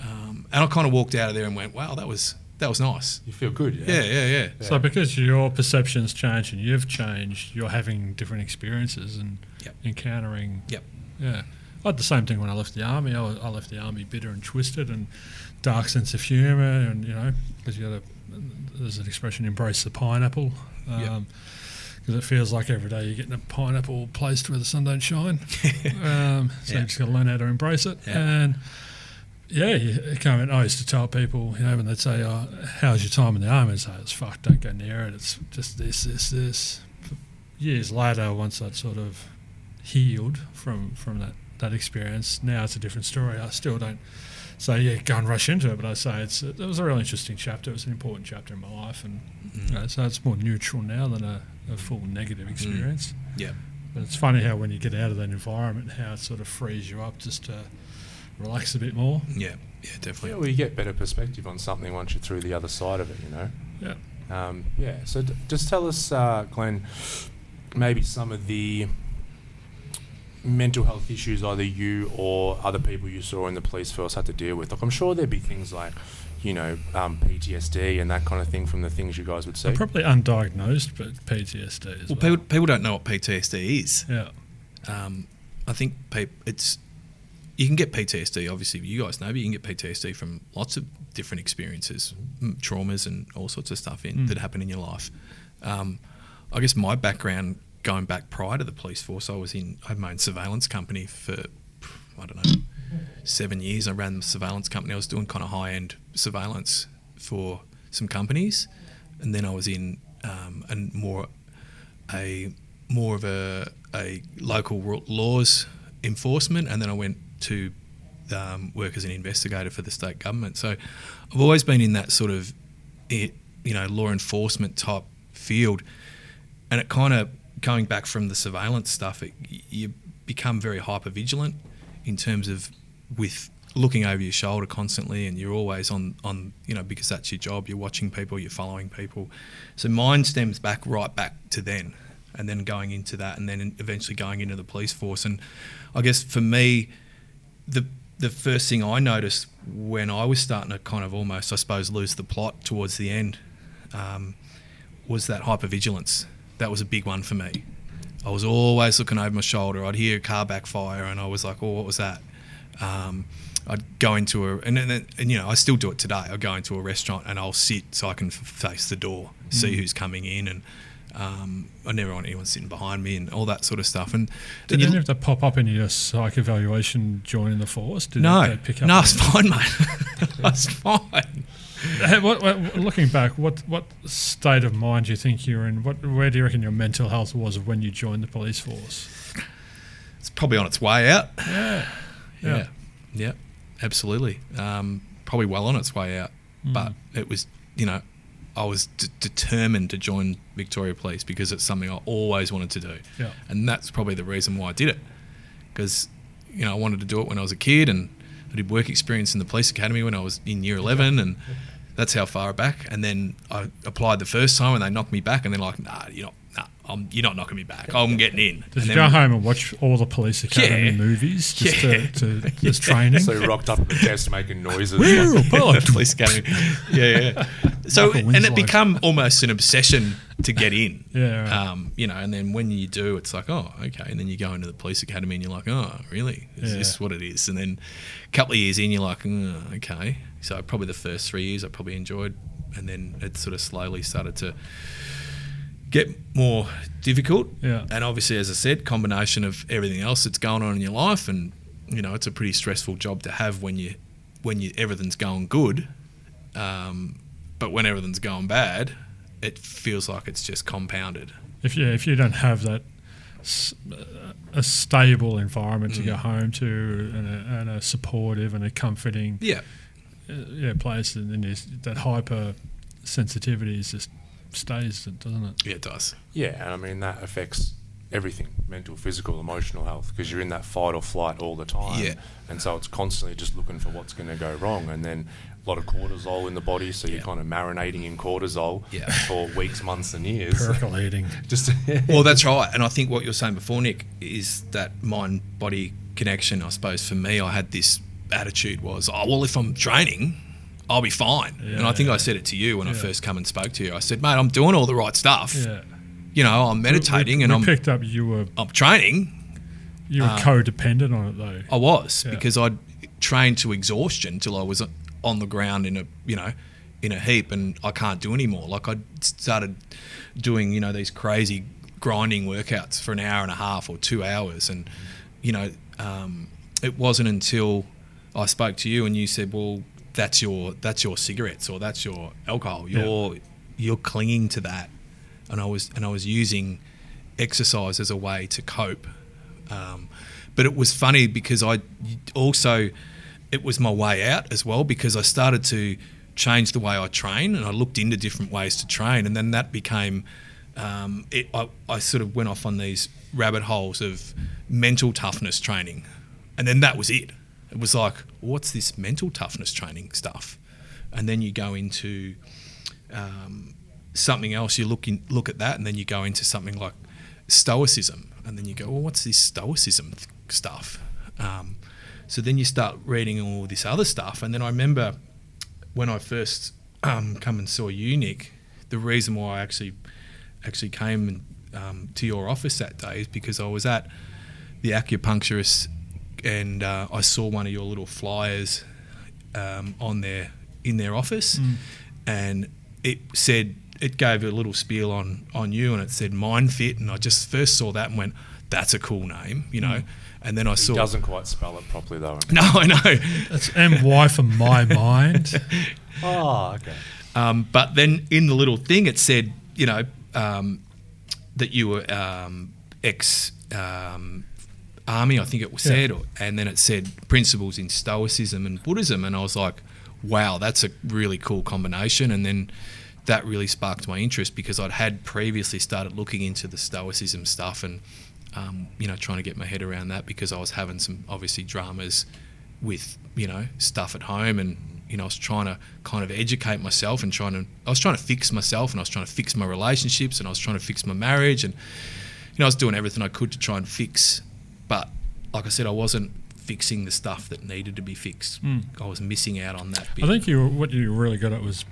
[0.00, 2.68] Um, and I kind of walked out of there and went, "Wow, that was that
[2.70, 3.84] was nice." You feel good, yeah.
[3.94, 4.48] Yeah, yeah, yeah.
[4.60, 9.74] So because your perceptions change and you've changed, you're having different experiences and Yep.
[9.84, 10.62] encountering.
[10.68, 10.82] Yep.
[11.20, 11.42] Yeah.
[11.84, 13.14] I had the same thing when I left the army.
[13.14, 15.06] I, was, I left the army bitter and twisted and
[15.62, 18.02] dark sense of humour, and you know, because you got a
[18.78, 20.52] There's an expression: embrace the pineapple.
[20.88, 21.10] Yep.
[21.10, 21.26] Um,
[22.00, 24.98] because it feels like every day you're getting a pineapple placed where the sun don't
[25.00, 25.38] shine.
[26.02, 26.80] um, so Yeah.
[26.80, 27.98] you just got to learn how to embrace it.
[28.06, 28.18] Yeah.
[28.18, 28.54] And
[29.52, 30.50] yeah, you come in.
[30.50, 32.48] I used to tell people, you know, when they'd say, oh,
[32.80, 35.14] "How's your time in the army?" I'd say, "It's fuck, don't go near it.
[35.14, 36.80] It's just this, this, this."
[37.58, 39.28] Years later, once I'd sort of
[39.82, 43.38] healed from from that that experience, now it's a different story.
[43.38, 43.98] I still don't
[44.58, 47.00] say, "Yeah, go and rush into it," but I say it's it was a really
[47.00, 47.70] interesting chapter.
[47.70, 49.20] It was an important chapter in my life, and
[49.52, 49.74] Mm.
[49.74, 53.12] uh, so it's more neutral now than a, a full negative experience.
[53.36, 53.50] Yeah.
[53.92, 56.48] But it's funny how when you get out of that environment, how it sort of
[56.48, 57.64] frees you up just to
[58.38, 59.22] relax a bit more.
[59.36, 60.30] Yeah, yeah, definitely.
[60.30, 63.10] Yeah, well, you get better perspective on something once you're through the other side of
[63.10, 63.50] it, you know.
[63.80, 64.48] Yeah.
[64.48, 65.04] Um, yeah.
[65.04, 66.86] So d- just tell us, uh, Glenn,
[67.76, 68.88] maybe some of the
[70.44, 74.26] mental health issues either you or other people you saw in the police force had
[74.26, 74.72] to deal with.
[74.72, 75.92] Like, I'm sure there'd be things like,
[76.42, 79.56] you know, um, PTSD and that kind of thing from the things you guys would
[79.56, 79.72] see.
[79.72, 82.08] Probably undiagnosed, but PTSD as well.
[82.08, 84.04] Well, people, people don't know what PTSD is.
[84.08, 84.30] yeah.
[84.88, 85.28] Um,
[85.68, 86.78] I think pe- it's
[87.56, 88.50] you can get PTSD.
[88.50, 90.84] Obviously, you guys know, but you can get PTSD from lots of
[91.14, 92.14] different experiences,
[92.60, 94.28] traumas, and all sorts of stuff in, Mm.
[94.28, 95.10] that happen in your life.
[95.62, 95.98] Um,
[96.52, 99.88] I guess my background going back prior to the police force, I was in I
[99.88, 101.44] had my own surveillance company for
[102.18, 102.60] I don't know
[103.24, 103.88] seven years.
[103.88, 104.92] I ran the surveillance company.
[104.92, 106.86] I was doing kind of high end surveillance
[107.16, 108.68] for some companies,
[109.20, 111.28] and then I was in um, and more
[112.12, 112.52] a
[112.88, 115.66] more of a, a local laws
[116.04, 117.72] enforcement, and then I went to
[118.34, 120.56] um, work as an investigator for the state government.
[120.56, 120.70] So
[121.32, 122.52] I've always been in that sort of
[123.10, 123.30] you
[123.66, 125.82] know law enforcement type field,
[126.70, 129.94] and it kind of going back from the surveillance stuff, it, you
[130.26, 131.54] become very hyper vigilant
[132.04, 132.70] in terms of
[133.16, 137.32] with looking over your shoulder constantly and you're always on on you know because that's
[137.32, 139.30] your job you're watching people you're following people.
[139.76, 141.94] So mine stems back right back to then
[142.34, 145.24] and then going into that and then eventually going into the police force.
[145.24, 145.40] And
[145.94, 146.90] i guess for me
[147.66, 147.84] the
[148.18, 151.90] the first thing i noticed when i was starting to kind of almost i suppose
[151.90, 153.38] lose the plot towards the end
[153.94, 154.34] um,
[155.08, 156.26] was that hypervigilance
[156.58, 157.64] that was a big one for me
[158.24, 159.84] I was always looking over my shoulder.
[159.84, 162.22] I'd hear a car backfire, and I was like, "Oh, what was that?"
[162.80, 163.24] Um,
[163.66, 166.24] I'd go into a and, and, and you know I still do it today.
[166.30, 169.30] I go into a restaurant and I'll sit so I can f- face the door,
[169.50, 170.62] see who's coming in, and
[171.14, 174.14] um, I never want anyone sitting behind me and all that sort of stuff.
[174.14, 174.30] And,
[174.66, 178.06] Did you- of that pop up in your psych evaluation joining the force?
[178.06, 180.28] Did no, they pick up no, it's fine, mate.
[180.44, 181.44] it's fine.
[182.04, 185.82] Hey, what, what, looking back, what what state of mind do you think you're in?
[185.82, 189.08] What where do you reckon your mental health was when you joined the police force?
[190.20, 191.30] It's probably on its way out.
[191.38, 191.88] Yeah,
[192.40, 192.66] Yeah,
[193.12, 193.32] yeah,
[193.82, 194.38] absolutely.
[194.56, 196.30] Um, probably well on its way out,
[196.64, 196.72] Mm.
[196.74, 198.00] but it was, you know,
[198.56, 202.80] I was d- determined to join Victoria Police because it's something I always wanted to
[202.80, 204.98] do, yeah, and that's probably the reason why I did it.
[205.72, 206.08] Because,
[206.52, 208.08] you know, I wanted to do it when I was a kid, and
[208.52, 211.36] I did work experience in the police academy when I was in year eleven, and
[211.96, 212.86] that's how far back.
[212.90, 215.78] And then I applied the first time, and they knocked me back, and they're like,
[215.78, 216.34] "Nah, you're not."
[216.96, 217.94] Nah, I'm, you're not knocking me back.
[217.94, 218.56] I'm getting in.
[218.56, 220.90] Did And you then- go home and watch all the police academy Yeah.
[220.92, 222.06] movies just Yeah.
[222.10, 223.20] to, to as training?
[223.20, 224.98] So you rocked up at the desk making noises.
[224.98, 225.84] Woo, pilot.
[225.92, 226.48] police academy.
[226.92, 227.46] Yeah, yeah.
[227.88, 228.54] So and it Winslow.
[228.54, 231.04] become almost an obsession to get in.
[231.14, 231.52] Yeah, right.
[231.52, 234.04] Um, you know, and then when you do, it's like, oh, okay.
[234.10, 236.48] And then you go into the police academy and you're like, oh, really?
[236.56, 236.78] Is Yeah.
[236.78, 237.48] this what it is?
[237.48, 237.78] And then
[238.26, 240.18] a couple of years in, you're like, oh, okay.
[240.40, 242.34] So probably the first three years I probably enjoyed,
[242.74, 244.54] and then it sort of slowly started to
[245.92, 246.66] get more
[247.02, 247.48] difficult.
[247.62, 247.86] Yeah.
[247.90, 251.28] And obviously, as I said, combination of everything else that's going on in your life,
[251.28, 251.52] and
[251.86, 253.94] you know, it's a pretty stressful job to have when you
[254.42, 255.86] when you everything's going good,
[256.56, 257.20] um,
[257.60, 258.92] but when everything's going bad,
[259.40, 261.32] it feels like it's just compounded.
[261.62, 262.82] if you if you don't have that
[264.54, 269.38] a stable environment to go home to and a, and a supportive and a comforting
[269.40, 269.62] Yeah.
[270.30, 272.54] uh, yeah place, and then that hyper
[273.04, 274.10] sensitivity is just
[274.56, 275.66] stays, doesn't it?
[275.66, 276.14] Yeah, it does.
[276.32, 277.74] Yeah, and I mean that affects
[278.12, 282.02] everything mental, physical, emotional health because you're in that fight or flight all the time.
[282.04, 282.14] Yeah.
[282.48, 284.90] And so it's constantly just looking for what's going to go wrong.
[284.90, 285.26] And then
[285.64, 286.92] a lot of cortisol in the body.
[286.92, 289.10] So you're kind of marinating in cortisol Yeah.
[289.26, 290.66] for weeks, months, and years.
[290.66, 291.26] Percolating.
[291.48, 291.70] just
[292.08, 292.68] Well, that's right.
[292.74, 296.62] And I think what you're saying before, Nick, is that mind body connection.
[296.62, 300.36] I suppose for me, I had this attitude was, oh, well, if I'm training,
[300.92, 301.54] I'll be fine.
[301.60, 302.14] and I think Yeah.
[302.14, 303.94] I said it to you when I first come and spoke to you.
[303.94, 305.54] I said, mate, I'm doing all the right stuff.
[305.54, 305.82] Yeah.
[306.34, 309.32] You know, I'm meditating we, and we I'm picked up you were I'm training.
[310.08, 311.62] you were Uh, codependent on it though.
[311.70, 312.30] I was Yeah.
[312.34, 312.76] because I'd
[313.20, 314.82] trained to exhaustion till I was
[315.24, 316.52] on the ground in a you know
[317.02, 318.66] in a heap and I can't do anymore.
[318.68, 319.76] Like I started
[320.36, 321.64] doing you know these crazy
[322.00, 324.88] grinding workouts for an hour and a half or two hours, and
[325.42, 326.48] you know um,
[326.82, 327.84] it wasn't until
[328.34, 329.82] I spoke to you and you said, well,
[330.14, 332.88] that's your that's your cigarettes or that's your alcohol.
[332.88, 333.36] You're
[333.76, 334.90] you're clinging to that,
[335.50, 336.80] and I was and I was using
[337.38, 339.06] exercise as a way to cope.
[339.70, 340.08] Um,
[340.54, 341.80] but it was funny because I
[342.34, 342.90] also
[343.50, 345.96] it was my way out as well because I started to
[346.34, 349.26] change the way I train and I looked into different ways to train.
[349.26, 350.24] And then that became
[350.76, 354.32] um, it, I, I sort of went off on these rabbit holes of
[354.68, 356.04] mental toughness training.
[356.56, 357.30] And then that was it
[357.72, 360.58] it was like what's this mental toughness training stuff?
[361.12, 362.36] And then you go into
[363.12, 363.74] um,
[364.14, 366.94] something else you look in, look at that and then you go into something like
[367.48, 371.02] stoicism and then you go well what's this stoicism th- stuff?
[371.38, 371.76] Um,
[372.32, 375.16] so then you start reading all this other stuff and then i remember
[375.92, 378.52] when i first um, come and saw you nick
[378.88, 379.92] the reason why i actually
[380.64, 384.08] actually came um, to your office that day is because i was at
[384.80, 385.88] the acupuncturist
[386.44, 388.84] and uh, i saw one of your little flyers
[389.54, 390.50] um, on their
[390.84, 391.58] in their office
[392.26, 392.68] and
[393.04, 396.98] it said it gave a little spiel on on you and it said mind fit
[396.98, 398.34] and i just first saw that and went
[398.70, 400.02] that's a cool name you know
[400.42, 402.38] and then i He saw doesn't quite spell it properly though.
[402.50, 403.16] no i know
[403.50, 403.70] That's
[404.02, 405.54] my for my mind.
[406.22, 406.92] Oh, okay.
[407.34, 410.02] um, but then in the little thing it said you know
[410.34, 410.80] um,
[411.56, 412.72] that you were um,
[413.04, 414.44] ex um,
[415.08, 415.92] army i think it was Yeah.
[415.92, 419.82] said or, and then it said principles in stoicism and buddhism and i was like
[420.22, 422.70] wow that's a really cool combination and then
[423.26, 427.82] that really sparked my interest because i'd had previously started looking into the stoicism stuff
[427.82, 428.00] and
[428.54, 431.24] um, you know trying to get my head around that because i was having some
[431.28, 432.26] obviously dramas
[432.80, 434.76] with you know stuff at home and
[435.08, 437.98] you know I was trying to kind of educate myself and trying to I was
[438.00, 440.58] trying to fix myself and I was trying to fix my relationships and I was
[440.58, 443.58] trying to fix my marriage and you know I was doing everything I could to
[443.58, 444.40] try and fix
[444.92, 445.08] but
[445.54, 448.60] like I said I wasn't fixing the stuff that needed to be fixed
[449.00, 451.36] I was missing out on that bit I think you were, what you were really
[451.36, 451.84] good at was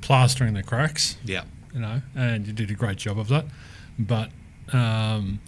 [0.00, 1.16] plastering the cracks.
[1.24, 3.46] yeah you know, and you did a great job of that.
[3.98, 4.30] But
[4.72, 5.40] um,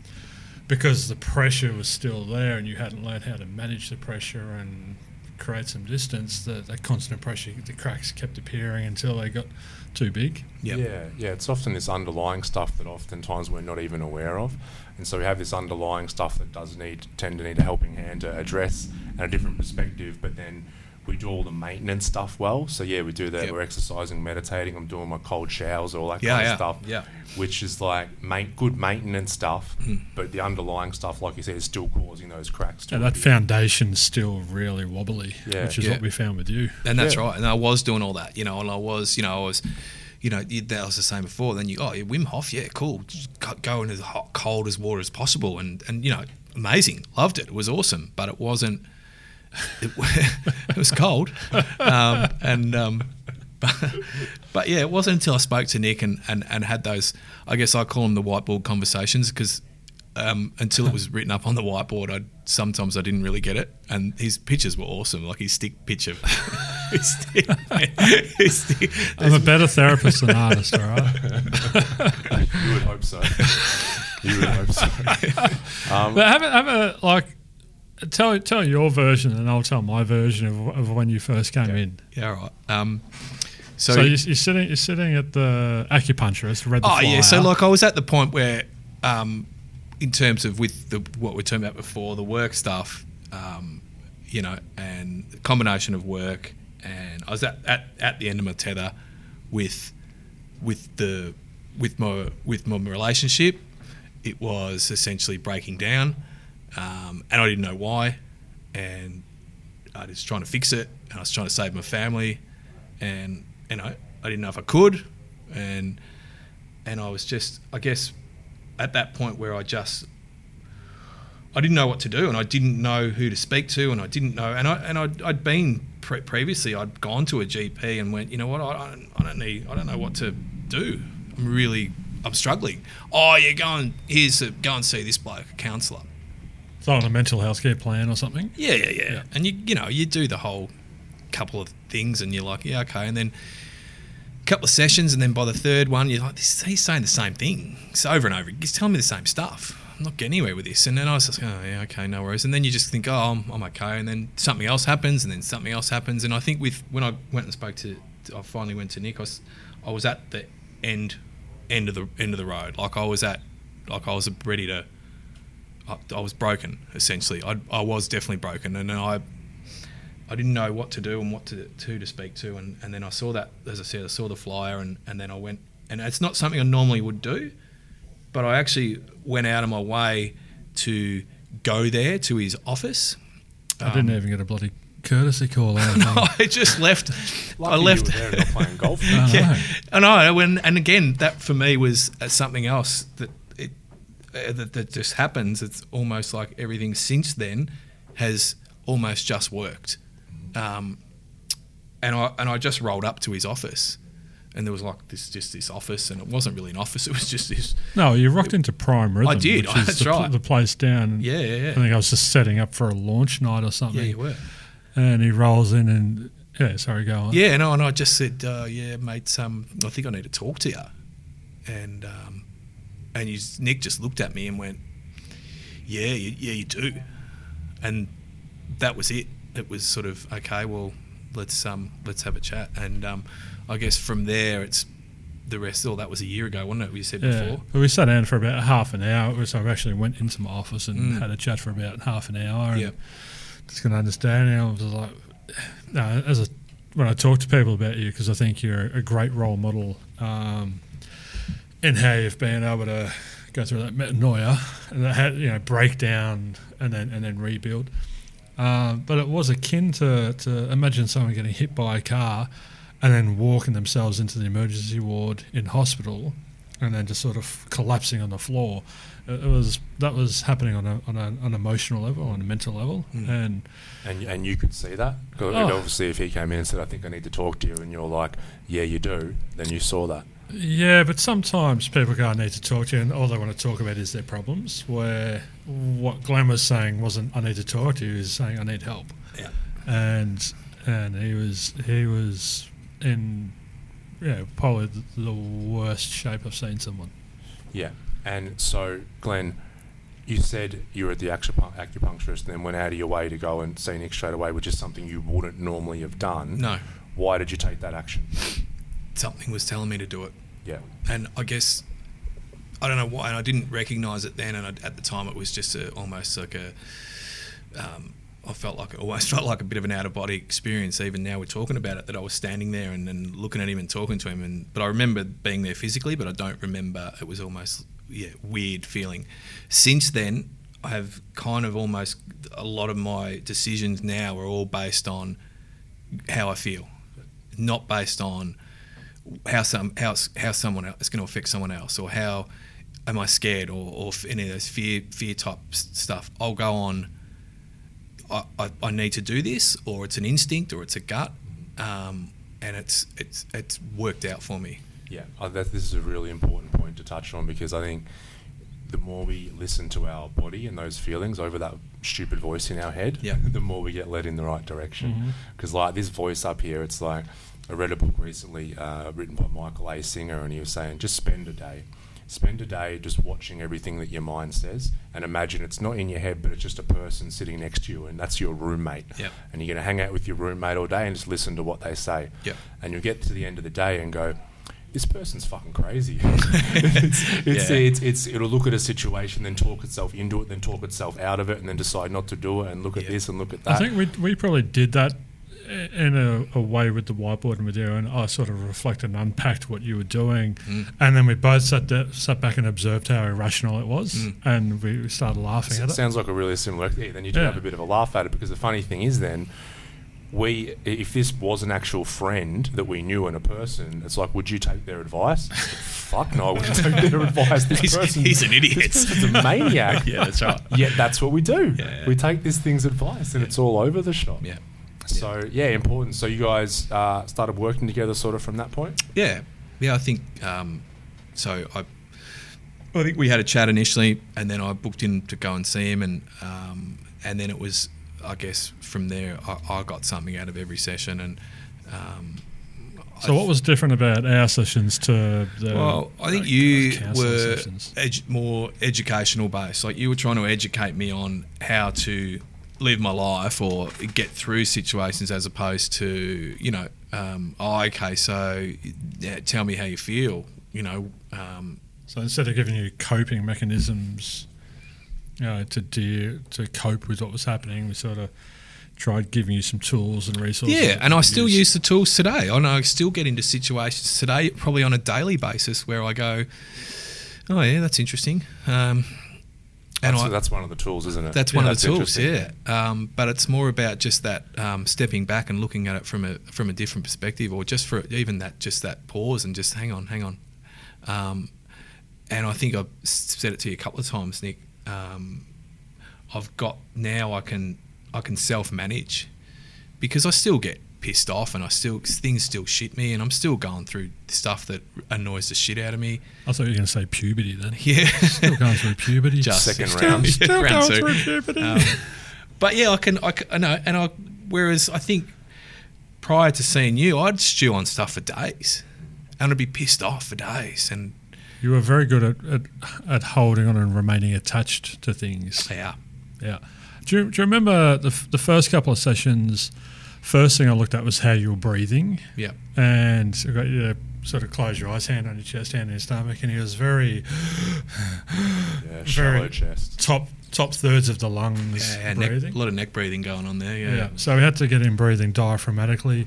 [0.69, 4.51] because the pressure was still there and you hadn't learned how to manage the pressure
[4.53, 4.97] and
[5.39, 9.47] create some distance, the, that constant pressure, the cracks kept appearing until they got
[9.95, 10.45] too big.
[10.63, 10.79] Yep.
[10.79, 11.33] Yeah, yeah.
[11.33, 14.57] It's often this underlying stuff that oftentimes we're not even aware of,
[14.99, 17.95] and so we have this underlying stuff that does need tend to need a helping
[17.97, 20.19] hand to address and a different perspective.
[20.21, 20.65] But then
[21.07, 22.67] we do all the maintenance stuff well.
[22.67, 23.45] So yeah, we do that.
[23.45, 23.53] Yep.
[23.53, 24.75] We're exercising, meditating.
[24.77, 26.77] I'm doing my cold showers, all that Yeah, kind yeah, of stuff.
[26.85, 27.05] yeah.
[27.37, 29.97] Which is like ma- good maintenance stuff, Hmm.
[30.17, 32.87] but the underlying stuff, like you said, is still causing those cracks.
[32.87, 35.65] To And that foundation's still really wobbly, Yeah.
[35.67, 35.93] which is Yeah.
[35.93, 36.71] what we found with you.
[36.85, 37.21] And that's Yeah.
[37.21, 37.37] right.
[37.37, 39.63] And I was doing all that, you know, and I was, you know, I was,
[40.20, 41.55] you know, that was the same before.
[41.55, 43.02] Then you, oh, yeah, Wim Hof, yeah, cool.
[43.07, 45.59] Just go- go into as hot, cold as water as possible.
[45.59, 46.24] And, and, you know,
[46.55, 47.05] amazing.
[47.16, 47.48] Loved it.
[47.48, 48.12] It was awesome.
[48.16, 48.83] But it wasn't,
[49.83, 49.90] it,
[50.68, 51.33] it was cold.
[51.79, 53.02] Um, and, um,
[53.61, 53.74] but,
[54.52, 57.12] but yeah, it wasn't until I spoke to Nick and, and, and had those,
[57.46, 59.62] I guess I call them the whiteboard conversations because
[60.16, 63.57] um, until it was written up on the whiteboard, I sometimes I didn't really get
[63.57, 63.74] it.
[63.88, 66.14] And his pictures were awesome, like his stick picture.
[66.90, 71.14] His stick- I'm a better therapist than artist, all right?
[72.64, 73.20] you would hope so.
[74.22, 74.87] you would hope so.
[76.14, 77.37] But have a, have a like,
[78.11, 81.70] tell tell your version, and I'll tell my version of, of when you first came
[81.70, 82.01] in.
[82.14, 82.53] yeah, all right.
[82.68, 83.01] Um,
[83.77, 86.70] So, So, you're, you're sitting you're sitting at the acupuncturist.
[86.70, 88.64] Read the oh yeah, so like I was at the point where,
[89.03, 89.46] um,
[90.01, 93.83] in terms of with the what we are talking about before, the work stuff, um,
[94.29, 98.39] you know, and the combination of work, and I was at, at, at the end
[98.39, 98.93] of my tether
[99.51, 99.93] with
[100.62, 101.35] with the
[101.79, 103.59] with my with my relationship.
[104.25, 106.17] It was essentially breaking down,
[106.77, 108.19] um, and I didn't know why,
[108.75, 109.23] and
[109.95, 112.41] I was trying to fix it, and I was trying to save my family,
[113.01, 115.05] and you know I didn't know if I could,
[115.55, 116.01] and
[116.87, 118.12] and I was just I guess
[118.79, 120.07] at that point where I just
[121.55, 124.01] I didn't know what to do, and I didn't know who to speak to, and
[124.01, 127.45] I didn't know, and I and I'd, I'd been pre- previously, I'd gone to a
[127.45, 130.14] GP and went, you know what, I, don't, I don't need, I don't know what
[130.16, 131.01] to do.
[131.37, 131.90] I'm really,
[132.25, 132.83] I'm struggling.
[133.12, 136.03] Oh, yeah, go and here's a, go and see this bloke, a counsellor.
[136.79, 138.53] It's on a mental health care plan or something.
[138.55, 139.23] Yeah, yeah, yeah, Yeah.
[139.35, 140.71] And you, you know, you do the whole
[141.33, 143.33] couple of things, and you're like, yeah, okay, and then
[144.40, 147.03] a couple of sessions, and then by the third one, you're like, this, he's saying
[147.03, 147.77] the same thing.
[147.90, 148.51] It's over and over.
[148.61, 149.83] He's telling me the same stuff.
[149.99, 150.87] I'm not getting anywhere with this.
[150.87, 152.45] And then I was just, like, oh yeah, okay, no worries.
[152.45, 153.99] And then you just think, oh, I'm, I'm okay.
[153.99, 156.25] And then something else happens, and then something else happens.
[156.25, 157.97] And I think with when I went and spoke to,
[158.35, 159.19] I finally went to Nick.
[159.19, 159.41] I was,
[159.87, 160.47] I was at the
[160.85, 161.17] end,
[161.71, 162.77] end of the end of the road.
[162.77, 163.41] Like I was at,
[163.89, 164.85] like I was ready to.
[165.89, 167.43] I, I was broken essentially.
[167.45, 169.21] I, I was definitely broken, and I
[170.29, 172.93] I didn't know what to do and what to to, to speak to, and, and
[172.93, 175.37] then I saw that, as I said, I saw the flyer, and, and then I
[175.37, 177.53] went, and it's not something I normally would do,
[178.33, 180.37] but I actually went out of my way
[180.77, 181.25] to
[181.62, 183.17] go there to his office.
[183.81, 185.97] I didn't even get a bloody courtesy call out.
[185.99, 187.11] No, I just left.
[187.62, 188.12] I left.
[188.12, 189.01] You were there and not playing golf.
[189.03, 189.33] I know.
[189.33, 189.62] yeah,
[189.93, 190.35] I know.
[190.35, 193.71] When and again, that for me was uh, something else that it
[194.35, 195.62] uh, that, that just happens.
[195.62, 197.71] It's almost like everything since then
[198.15, 199.99] has almost just worked.
[200.55, 200.99] Um,
[202.03, 203.99] and I and I just rolled up to his office,
[204.57, 207.07] and there was like this just this office, and it wasn't really an office.
[207.07, 207.75] It was just this.
[207.95, 209.38] No, you rocked into Prime Rhythm.
[209.38, 210.33] did, Which is that's the, right.
[210.33, 211.21] the place down.
[211.21, 211.71] Yeah, yeah, yeah.
[211.71, 214.01] I think I was just setting up for a launch night or something.
[214.01, 214.35] Yeah, you were.
[214.97, 217.33] And he rolls in and yeah, sorry, go on.
[217.35, 220.31] Yeah, no, and I just said, uh, yeah, mate, um, I think I need to
[220.31, 220.81] talk to you.
[221.66, 222.45] And um,
[223.14, 224.79] and you, Nick just looked at me and went,
[225.87, 226.92] yeah, you, yeah, you do.
[227.83, 228.09] And
[228.79, 229.27] that was it.
[229.55, 230.64] It was sort of okay.
[230.64, 230.92] Well,
[231.35, 232.71] let's um, let's have a chat.
[232.77, 233.25] And um,
[233.68, 234.87] I guess from there, it's
[235.48, 235.87] the rest.
[235.87, 236.92] Oh, that was a year ago, wasn't it?
[236.92, 237.62] We said Yeah, before.
[237.72, 239.44] but we sat down for about half an hour.
[239.46, 241.20] So I actually went into my office and Mm.
[241.20, 242.72] had a chat for about half an hour.
[242.72, 242.94] And Yep.
[243.68, 244.48] Just going to understand.
[244.48, 245.11] And I was like,
[245.92, 246.46] no, as a
[246.94, 249.98] when I talk to people about you, because I think you're a great role model
[250.18, 250.81] um,
[251.83, 253.12] in how you've been able to
[253.52, 254.59] go through that metanoia
[254.90, 257.90] and that had, you know break down and then and then rebuild.
[258.59, 262.48] Um, but it was akin to, to imagine someone getting hit by a car
[263.07, 266.33] and then walking themselves into the emergency ward in hospital
[266.81, 268.83] and then just sort of collapsing on the floor.
[269.29, 272.75] It, was that was happening on a, on a, an emotional level, on a mental
[272.75, 273.29] level, Mm.
[273.29, 273.62] and
[274.05, 275.14] And, and you could see that.
[275.38, 275.77] 'Cause Oh.
[275.77, 277.75] Obviously, if he came in and said, I think I need to talk to you,
[277.77, 278.37] and you're like,
[278.69, 280.25] yeah, you do, then you saw that.
[280.51, 283.51] Yeah, but sometimes people go, I need to talk to you, and all they want
[283.51, 284.85] to talk about is their problems.
[284.87, 288.59] Where what Glenn was saying wasn't, I need to talk to you, he was saying,
[288.61, 289.07] I need help.
[289.38, 289.49] Yeah.
[289.87, 290.53] And
[290.87, 292.69] and he was he was
[293.01, 293.53] in,
[294.21, 297.11] yeah, probably the, the worst shape I've seen someone.
[297.73, 297.91] Yeah.
[298.25, 299.61] And so, Glenn,
[300.27, 303.29] you said you were at the acupu- acupuncturist and then went out of your way
[303.29, 306.59] to go and see Nick straight away, which is something you wouldn't normally have done.
[306.59, 306.79] No,
[307.15, 308.27] Why did you take that action?
[309.15, 310.33] something was telling me to do it.
[310.67, 310.79] Yeah.
[311.09, 311.83] and I guess
[312.83, 315.29] I don't know why, and I didn't recognise it then, and I, at the time
[315.29, 316.73] it was just a, almost like a.
[317.79, 318.13] Um,
[318.47, 321.01] I felt like it almost felt like a bit of an out of body experience.
[321.01, 323.69] Even now we're talking about it, that I was standing there and, and looking at
[323.69, 326.61] him and talking to him, and but I remember being there physically, but I don't
[326.63, 327.13] remember.
[327.21, 329.27] It was almost yeah weird feeling.
[329.69, 330.51] Since then,
[330.85, 332.19] I have kind of almost
[332.53, 335.37] a lot of my decisions now are all based on
[336.29, 336.87] how I feel,
[337.59, 338.57] not based on
[339.47, 342.47] how some how how someone else is going to affect someone else, or how
[343.07, 346.31] am I scared, or, or any of those fear fear type stuff.
[346.41, 347.15] I'll go on.
[348.31, 351.33] I, I, I need to do this, or it's an instinct, or it's a gut,
[351.79, 352.31] um,
[352.62, 354.81] and it's it's it's worked out for me.
[355.11, 358.05] Yeah, uh, that, this is a really important point to touch on because I think
[358.90, 362.79] the more we listen to our body and those feelings over that stupid voice in
[362.79, 363.37] our head, Yeah.
[363.42, 365.33] the more we get led in the right direction.
[365.57, 367.25] Because like this voice up here, it's like
[367.69, 370.03] I read a book recently uh, written by Michael A.
[370.03, 371.83] Singer, and he was saying just spend a day
[372.29, 376.08] spend a day just watching everything that your mind says and imagine it's not in
[376.08, 379.04] your head, but it's just a person sitting next to you and that's your roommate.
[379.18, 379.33] Yep.
[379.52, 381.62] And you're going to hang out with your roommate all day and just listen to
[381.62, 382.31] what they say.
[382.44, 382.56] Yep.
[382.83, 384.35] And you'll get to the end of the day and go,
[384.92, 386.18] this person's fucking crazy.
[386.22, 387.77] it's, it's, Yeah.
[387.77, 391.18] it's, it's, it'll look at a situation, then talk itself into it, then talk itself
[391.20, 393.10] out of it, and then decide not to do it, and look at Yeah.
[393.10, 393.74] this and look at that.
[393.74, 395.16] I think we we probably did that i-
[395.69, 399.06] in a, a way with the whiteboard and with you, and I sort of reflected
[399.10, 400.92] and unpacked what you were doing, Mm.
[401.00, 404.35] and then we both sat there, sat back and observed how irrational it was, Mm.
[404.44, 405.94] and we started laughing at it it.
[405.94, 406.90] sounds like a really similar.
[406.96, 407.46] Yeah, then you do Yeah.
[407.46, 409.46] have a bit of a laugh at it because the funny thing is then.
[410.33, 414.35] We, if this was an actual friend that we knew and a person, it's like,
[414.35, 415.46] would you take their advice?
[416.10, 417.64] Fuck no, I wouldn't take their advice.
[417.67, 418.92] This He's- person, he's an idiot.
[418.92, 420.04] He's a maniac.
[420.06, 420.60] Yeah, that's right.
[420.77, 421.77] Yet that's what we do.
[421.79, 422.06] Yeah.
[422.08, 424.40] We take this thing's advice, and it's all over the shop.
[424.44, 424.58] Yeah.
[425.07, 426.15] So yeah, important.
[426.15, 429.02] So you guys uh, started working together, sort of from that point.
[429.15, 429.40] Yeah,
[429.81, 429.94] yeah.
[429.94, 430.83] I think um,
[431.35, 431.67] so.
[431.75, 431.85] I
[432.94, 435.67] I think we had a chat initially, and then I booked in to go and
[435.67, 437.90] see him, and um, and then it was,
[438.25, 441.40] I guess, from there I, I got something out of every session, and
[441.92, 442.37] um,
[443.21, 445.75] So, I what was different about our sessions to the?
[445.75, 447.57] well, I think you were
[447.96, 449.85] edu- more educational based.
[449.85, 452.40] Like you were trying to educate me on how to
[452.79, 458.14] live my life or get through situations, as opposed to you know, um, oh, okay,
[458.14, 458.70] so
[459.18, 460.44] yeah, tell me how you feel.
[460.72, 464.46] You know, um, So instead of giving you coping mechanisms,
[465.38, 468.31] you know, to deal to cope with what was happening, we sort of
[468.96, 470.79] tried giving you some tools and resources.
[470.79, 472.48] yeah, and I still use the tools today.
[472.50, 476.12] I know I still get into situations today, probably on a daily basis, where I
[476.14, 476.44] go,
[477.50, 478.44] oh yeah, that's interesting.
[478.66, 479.04] Um,
[480.03, 481.33] That's, I, that's one of the tools, isn't it?
[481.33, 482.51] That's Yeah, one of the tools, yeah.
[482.67, 486.25] Um, but it's more about just that um, stepping back and looking at it from
[486.25, 489.75] a from a different perspective, or just for even that just that pause and just
[489.75, 490.38] hang on, hang on.
[491.07, 491.49] Um,
[492.31, 494.59] and I think I've said it to you a couple of times, Nick.
[494.87, 495.47] Um,
[496.35, 497.79] I've got now I can
[498.13, 499.29] I can self manage
[499.99, 503.31] because I still get pissed off and I still things still shit me and I'm
[503.31, 506.21] still going through stuff that annoys the shit out of me.
[506.46, 507.75] I thought you were going to say puberty then.
[507.81, 509.40] Yeah, Still going through puberty.
[509.40, 510.27] Just Second still- round.
[510.38, 511.07] Still round going two.
[511.23, 511.61] through puberty.
[511.63, 511.81] Um,
[512.59, 514.07] but yeah, I can, I can, I know, and I.
[514.48, 515.27] Whereas I think
[516.21, 518.83] prior to seeing you, I'd stew on stuff for days,
[519.38, 521.13] and I'd be pissed off for days, and
[521.63, 522.63] you were very good at, at
[523.09, 525.69] at holding on and remaining attached to things.
[525.71, 525.94] yeah,
[526.42, 526.59] Yeah.
[527.04, 529.71] Do you, do you remember the, f- the first couple of sessions?
[530.27, 533.79] First thing I looked at was how you were breathing, yeah, and I got you
[533.83, 536.50] to sort of close your eyes, hand on your chest, hand on your stomach, and
[536.50, 537.22] he was very
[538.90, 540.00] Yeah, shallow Very- chest.
[540.00, 542.54] top top thirds of the lungs yeah, neck, breathing.
[542.54, 543.79] a lot of neck breathing going on there.
[543.79, 544.08] Yeah, yeah.
[544.16, 546.27] So we had to get him breathing diaphragmatically,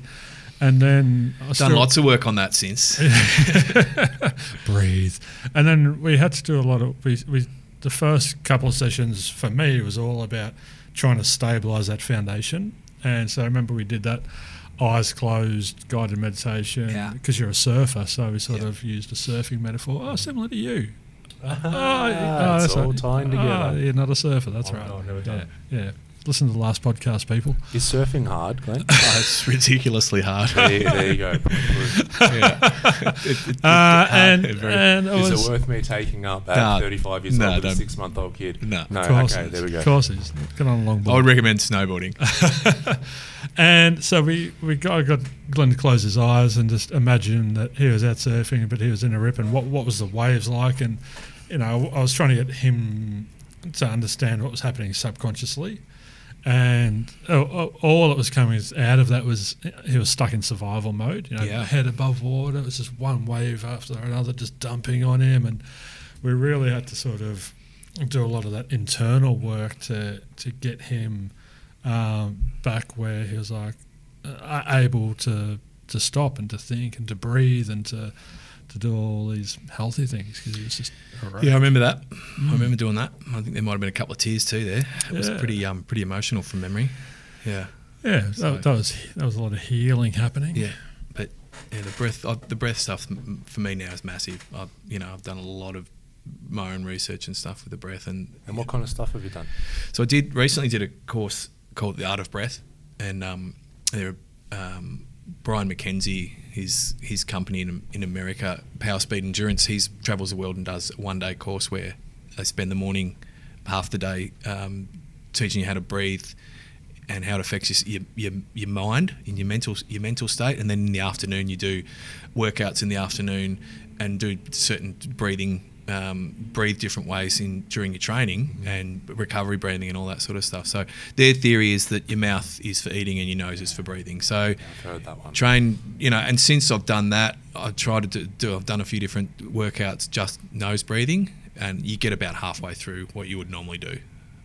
[0.62, 2.96] and then I done lots of work on that since.
[4.64, 5.18] breathe.
[5.54, 7.46] And then we had to do a lot of we, we
[7.82, 10.54] the first couple of sessions for me was all about
[10.94, 12.72] trying to stabilize that foundation.
[13.04, 14.22] And so I remember we did that
[14.80, 17.12] eyes closed guided meditation Yeah.
[17.12, 18.68] because you're a surfer, so we sort Yeah.
[18.68, 20.00] of used a surfing metaphor.
[20.02, 20.88] Oh, similar to you.
[21.42, 22.96] Ah, it's that's all right.
[22.96, 23.78] tying Oh, together.
[23.78, 24.88] you're not a surfer, that's Oh, right.
[24.88, 25.90] no, I've never done yeah, yeah.
[26.26, 27.56] Listen to the last podcast, people.
[27.72, 28.84] Is surfing hard, Glenn?
[28.90, 30.50] Oh, it's ridiculously hard.
[30.50, 31.30] there, there you go.
[32.20, 32.58] yeah.
[33.24, 36.46] It- it- it- Uh, and very- and it Is was it worth me taking up
[36.48, 36.78] at No.
[36.80, 38.58] 35 years No, old with a six month old kid?
[38.62, 38.84] No.
[38.90, 39.52] No, Of course okay, it is.
[39.52, 39.78] there we go.
[39.78, 40.30] Of course, it is.
[40.58, 42.14] Get on a long I would recommend snowboarding.
[43.56, 47.72] And so we, we got, got Glenn to close his eyes and just imagine that
[47.72, 50.06] he was out surfing, but he was in a rip, and what, what was the
[50.06, 50.80] waves like?
[50.80, 50.98] And,
[51.48, 53.28] you know, I was trying to get him
[53.72, 55.80] to understand what was happening subconsciously.
[56.44, 60.42] And oh, oh, all that was coming out of that was he was stuck in
[60.42, 61.64] survival mode, you know, Yeah.
[61.64, 62.58] head above water.
[62.58, 65.44] It was just one wave after another just dumping on him.
[65.44, 65.62] And
[66.22, 67.52] we really had to sort of
[68.08, 71.30] do a lot of that internal work to, to get him
[71.84, 73.74] um, back where he was like
[74.24, 78.12] uh, able to to stop and to think and to breathe and to
[78.70, 80.92] to do all these healthy things because it was just
[81.22, 81.42] erratic.
[81.44, 82.02] Yeah, I remember that.
[82.48, 83.12] I remember doing that.
[83.30, 84.82] I think there might have been a couple of tears too there.
[85.10, 86.88] It was pretty um pretty emotional from memory.
[87.44, 87.66] Yeah.
[88.04, 88.32] yeah.
[88.32, 90.56] So- That, that was that was a lot of healing happening.
[90.56, 90.72] Yeah,
[91.14, 91.30] but
[91.72, 93.06] yeah, the breath, uh, the breath stuff
[93.46, 94.44] for me now is massive.
[94.54, 95.88] I, you know, I've done a lot of
[96.48, 99.24] my own research and stuff with the breath, and And what kind of stuff have
[99.24, 99.46] you done?
[99.92, 102.60] so I did recently did a course called the Art of Breath,
[103.00, 103.54] and um,
[103.92, 104.14] there,
[104.52, 105.06] um,
[105.42, 110.56] Brian MacKenzie, his his company in in America, Power Speed Endurance, he travels the world
[110.56, 111.94] and does one day course where
[112.36, 113.16] they spend the morning,
[113.66, 114.88] half the day, um,
[115.32, 116.26] teaching you how to breathe
[117.08, 120.58] and how it affects your, your, your, your mind in your mental your mental state,
[120.58, 121.82] and then in the afternoon you do
[122.36, 123.58] workouts in the afternoon
[123.98, 129.88] and do certain breathing um, breathe different ways in during your training and recovery breathing
[129.88, 130.66] and all that sort of stuff.
[130.66, 130.84] So
[131.16, 134.20] their theory is that your mouth is for eating and your nose is for breathing.
[134.20, 135.32] So I've heard that one.
[135.32, 138.80] train, you know, and since I've done that, I've tried to do, do I've done
[138.80, 143.36] a few different workouts just nose breathing, and you get about halfway through what you
[143.38, 143.98] would normally do.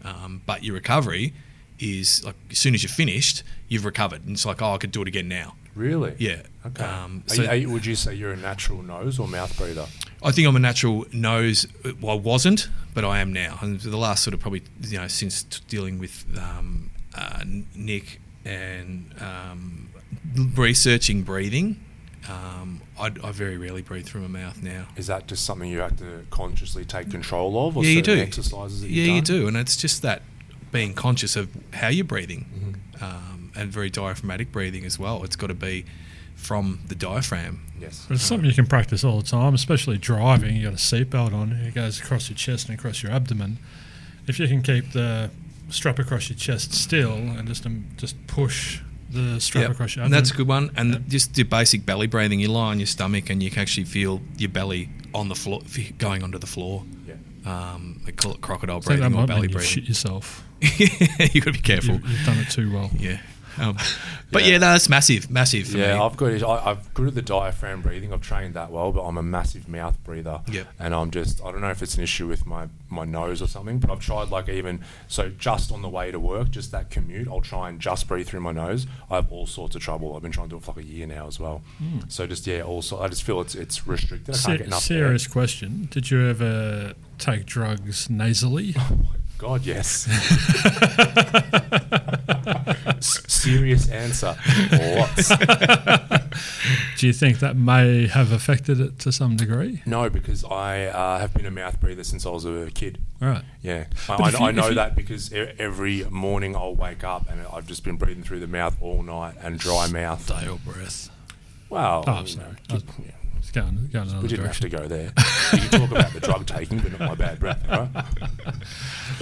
[0.03, 1.33] Um, but your recovery
[1.79, 4.91] is like as soon as you're finished, you've recovered, and it's like, oh, I could
[4.91, 5.55] do it again now.
[5.75, 6.15] Really?
[6.17, 6.43] Yeah.
[6.67, 6.83] Okay.
[6.83, 9.85] Um, Are you- are you- would you say you're a natural nose or mouth breather?
[10.23, 11.67] I think I'm a natural nose.
[12.01, 13.59] Well, I wasn't, but I am now.
[13.61, 17.43] And the last sort of probably, you know, since t- dealing with um, uh,
[17.75, 19.89] Nick and um,
[20.55, 21.79] researching breathing,
[22.27, 24.87] um, I, I very rarely breathe through my mouth now.
[24.95, 28.17] Is that just something you have to consciously take control of, or yeah, you do.
[28.17, 30.23] exercises yeah, you do, and it's just that
[30.71, 32.45] being conscious of how you're breathing,
[32.97, 33.03] Mm-hmm.
[33.03, 35.23] um, and very diaphragmatic breathing as well.
[35.23, 35.85] It's got to be
[36.45, 37.61] from the diaphragm.
[37.79, 38.05] Yes.
[38.07, 40.55] But it's something you can practice all the time, especially driving.
[40.55, 43.57] You got a seatbelt on, it goes across your chest and across your abdomen.
[44.27, 45.29] If you can keep the
[45.69, 49.71] strap across your chest still and just um, just push the strap Yep.
[49.71, 50.71] across your and that's a good one.
[50.75, 52.39] And just your basic belly breathing.
[52.39, 55.61] You lie on your stomach, and you can actually feel your belly on the floor,
[55.97, 56.83] going onto the floor.
[57.07, 57.15] Yeah.
[57.45, 59.69] Um, they call it crocodile I think that breathing or belly mean you breathing.
[59.71, 60.43] shit yourself.
[60.61, 61.95] you got to be careful.
[61.95, 62.89] You've, you've done it too well.
[62.97, 63.19] Yeah.
[63.59, 63.77] Um,
[64.31, 64.49] but Yeah.
[64.53, 65.99] yeah, no, that's massive, massive for Yeah, me.
[66.01, 66.43] I've got it.
[66.43, 68.11] I, I've good at the diaphragm breathing.
[68.13, 70.41] I've trained that well, but I'm a massive mouth breather.
[70.51, 70.67] Yep.
[70.79, 73.47] And I'm just I don't know if it's an issue with my my nose or
[73.47, 76.89] something, but I've tried like even so just on the way to work, just that
[76.89, 78.87] commute, I'll try and just breathe through my nose.
[79.09, 80.15] I have all sorts of trouble.
[80.15, 81.61] I've been trying to do it for like a year now as well.
[82.07, 84.35] So just yeah, also I just feel it's it's restricted.
[84.35, 88.75] I can't Se- get enough serious question: Did you ever take drugs nasally?
[89.37, 90.07] God, yes.
[92.97, 94.35] S- serious answer.
[94.71, 95.29] Lots.
[96.97, 99.81] Do you think that may have affected it to some degree?
[99.85, 102.99] No, because I uh, have been a mouth breather since I was a kid.
[103.21, 103.43] All right.
[103.61, 107.03] Yeah, But I, I, you- I know you- that because e- every morning I'll wake
[107.03, 110.23] up and I've just been breathing through the mouth all night and dry mouth.
[110.23, 111.09] Stale breath.
[111.69, 112.03] Wow.
[112.07, 113.11] Oh, you know, was- yeah,
[113.55, 115.13] It's going, going another we didn't have to go there.
[115.53, 117.89] you can talk about the drug taking, but not my bad breath, right?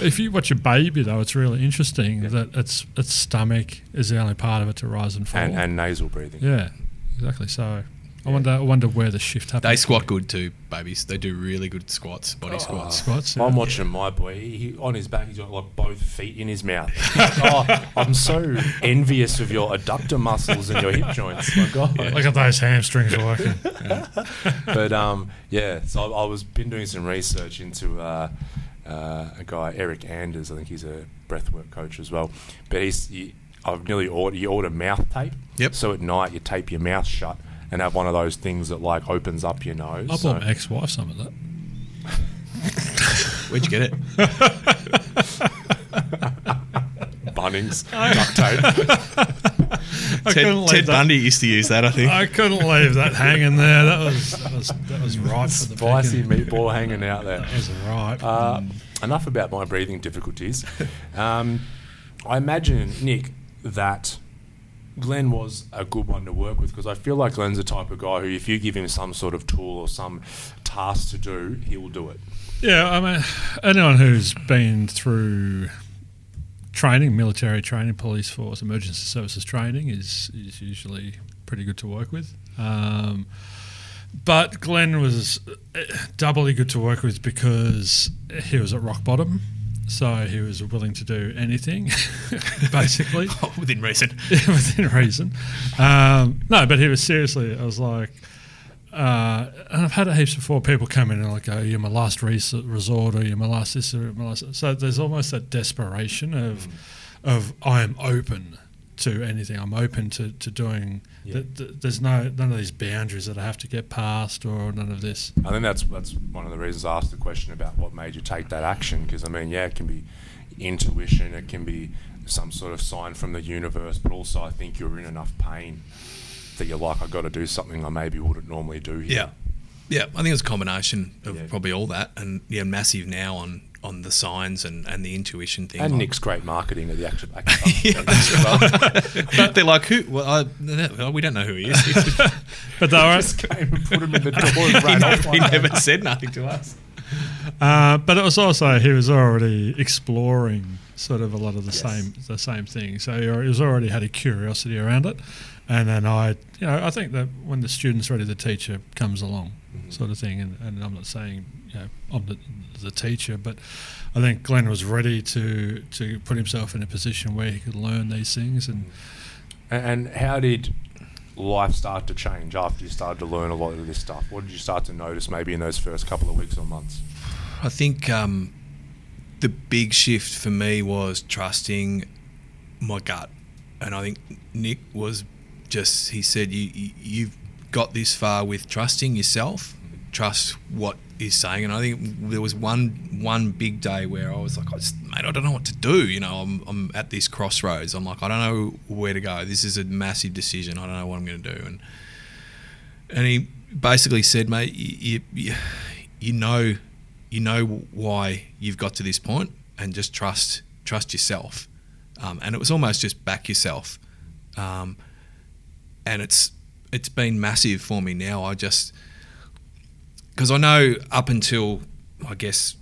[0.00, 4.18] If you watch a baby, though, it's really interesting that its its stomach is the
[4.18, 5.40] only part of it to rise and fall.
[5.40, 6.42] And, and nasal breathing.
[6.42, 6.70] yeah,
[7.16, 7.46] exactly.
[7.46, 7.84] So
[8.26, 9.70] I wonder, I wonder where the shift happened.
[9.70, 11.04] They squat good too, babies.
[11.04, 13.00] They do really good squats, body squats.
[13.00, 13.36] Squats.
[13.36, 13.58] I'm yeah.
[13.58, 14.34] watching my boy.
[14.34, 16.90] He, on his back, he's got like both feet in his mouth.
[17.16, 21.54] oh, I'm so envious of your adductor muscles and your hip joints.
[21.54, 21.98] My God.
[22.14, 23.54] Look at those hamstrings working.
[24.66, 28.30] but um, yeah, so I, I was been doing some research into uh,
[28.86, 30.50] uh, a guy Eric Anders.
[30.50, 32.30] I think he's a breathwork coach as well.
[32.70, 33.34] But he's he,
[33.66, 35.34] I've nearly ordered you order mouth tape.
[35.58, 35.74] Yep.
[35.74, 37.36] So at night you tape your mouth shut
[37.74, 40.08] and have one of those things that like opens up your nose.
[40.08, 41.32] I So- bought my ex-wife some of that.
[43.50, 43.92] Where'd you get it?
[47.34, 47.82] Bunnings
[48.14, 48.60] duct tape.
[50.24, 52.10] Ted, couldn't leave Ted that- Bundy used to use that, I think.
[52.10, 53.84] I couldn't leave that hanging there.
[53.84, 56.46] That was that was that was right for the Spicy picking.
[56.46, 57.40] meatball hanging out there.
[57.40, 58.22] That was right.
[58.22, 58.60] Uh,
[59.02, 60.64] enough about my breathing difficulties.
[61.16, 61.60] Um,
[62.24, 63.32] I imagine, Nick,
[63.64, 64.18] that
[64.98, 67.90] Glenn was a good one to work with because I feel like Glenn's the type
[67.90, 70.22] of guy who, if you give him some sort of tool or some
[70.62, 72.20] task to do, he will do it.
[72.60, 73.24] Yeah, I mean,
[73.62, 75.68] anyone who's been through
[76.72, 81.14] training, military training, police force, emergency services training is is usually
[81.46, 82.34] pretty good to work with.
[82.58, 83.26] Um,
[84.24, 85.40] but Glenn was
[85.74, 85.80] uh,
[86.16, 88.10] doubly good to work with because
[88.44, 89.40] he was at rock bottom,
[89.86, 91.90] so he was willing to do anything,
[92.72, 93.28] basically.
[93.58, 94.10] Within reason.
[94.30, 95.32] within reason.
[95.78, 97.56] Um, no, but he was seriously.
[97.58, 98.10] I was like,
[98.92, 100.60] uh, and I've had it heaps before.
[100.60, 103.94] People come in and like, "Oh, you're my last resort," or "You're my last this,"
[103.94, 106.68] or "My last." So there's almost that desperation of,
[107.22, 108.58] of I am open
[108.98, 109.58] to anything.
[109.58, 111.02] I'm open to to doing.
[111.24, 111.32] Yeah.
[111.34, 114.72] Th- th- there's no none of these boundaries that I have to get past, or
[114.72, 115.32] none of this.
[115.44, 118.14] I think that's that's one of the reasons I asked the question about what made
[118.14, 119.04] you take that action.
[119.04, 120.04] Because I mean, yeah, it can be
[120.58, 121.90] intuition, it can be
[122.26, 125.82] some sort of sign from the universe, but also I think you're in enough pain
[126.58, 129.12] that you're like, I've got to do something I maybe wouldn't normally do here.
[129.16, 129.28] Yeah.
[129.90, 131.42] Yeah, I think it's a combination of Yeah.
[131.48, 135.68] probably all that, and yeah, massive now on on the signs and, and the intuition
[135.68, 135.80] thing.
[135.82, 137.28] And Like- Nick's great marketing of the actual.
[137.82, 139.54] yeah, that's right.
[139.54, 140.02] They're like, who?
[140.08, 142.20] Well, I, we don't know who he is.
[142.80, 145.24] But they were, just came and put him in the door and he, off.
[145.26, 145.76] never, he like that.
[145.78, 146.74] said nothing to us.
[147.60, 151.72] uh, but it was also he was already exploring sort of a lot of the
[151.72, 151.82] Yes.
[151.82, 152.98] same the same thing.
[152.98, 155.18] So he he was already had a curiosity around it,
[155.68, 159.22] and then I, you know, I think that when the student's ready, the teacher comes
[159.22, 159.90] along, Mm-hmm.
[159.90, 160.40] sort of thing.
[160.40, 162.38] And, and I'm not saying you know I'm the,
[162.80, 163.58] the teacher, but
[164.14, 167.74] I think Glenn was ready to to put himself in a position where he could
[167.74, 168.86] learn these things and.
[169.70, 170.74] And, and how did
[171.36, 174.30] life start to change after you started to learn a lot of this stuff?
[174.30, 177.00] What did you start to notice maybe in those first couple of weeks or months?
[177.62, 178.52] I think um,
[179.40, 182.04] the big shift for me was trusting
[182.80, 183.30] my gut,
[183.80, 184.18] and I think
[184.52, 185.24] Nick was
[185.68, 187.36] just he said you, you you've
[187.74, 189.74] got this far with trusting yourself,
[190.12, 194.36] trust what he's saying, and I think there was one one big day where I
[194.36, 196.06] was like, I just, mate, I don't know what to do.
[196.06, 197.92] You know, I'm I'm at this crossroads.
[197.94, 199.44] I'm like, I don't know where to go.
[199.44, 200.78] This is a massive decision.
[200.78, 201.80] I don't know what I'm going to do, and
[203.10, 205.54] and he basically said, mate, you, you,
[206.20, 206.74] you know,
[207.28, 211.66] you know why you've got to this point, and just trust trust yourself.
[212.22, 213.98] Um, and it was almost just back yourself,
[214.56, 214.96] um,
[216.06, 216.52] and it's
[216.94, 218.44] it's been massive for me now.
[218.44, 218.92] I just
[220.30, 221.82] because I know up until
[222.28, 222.76] I guess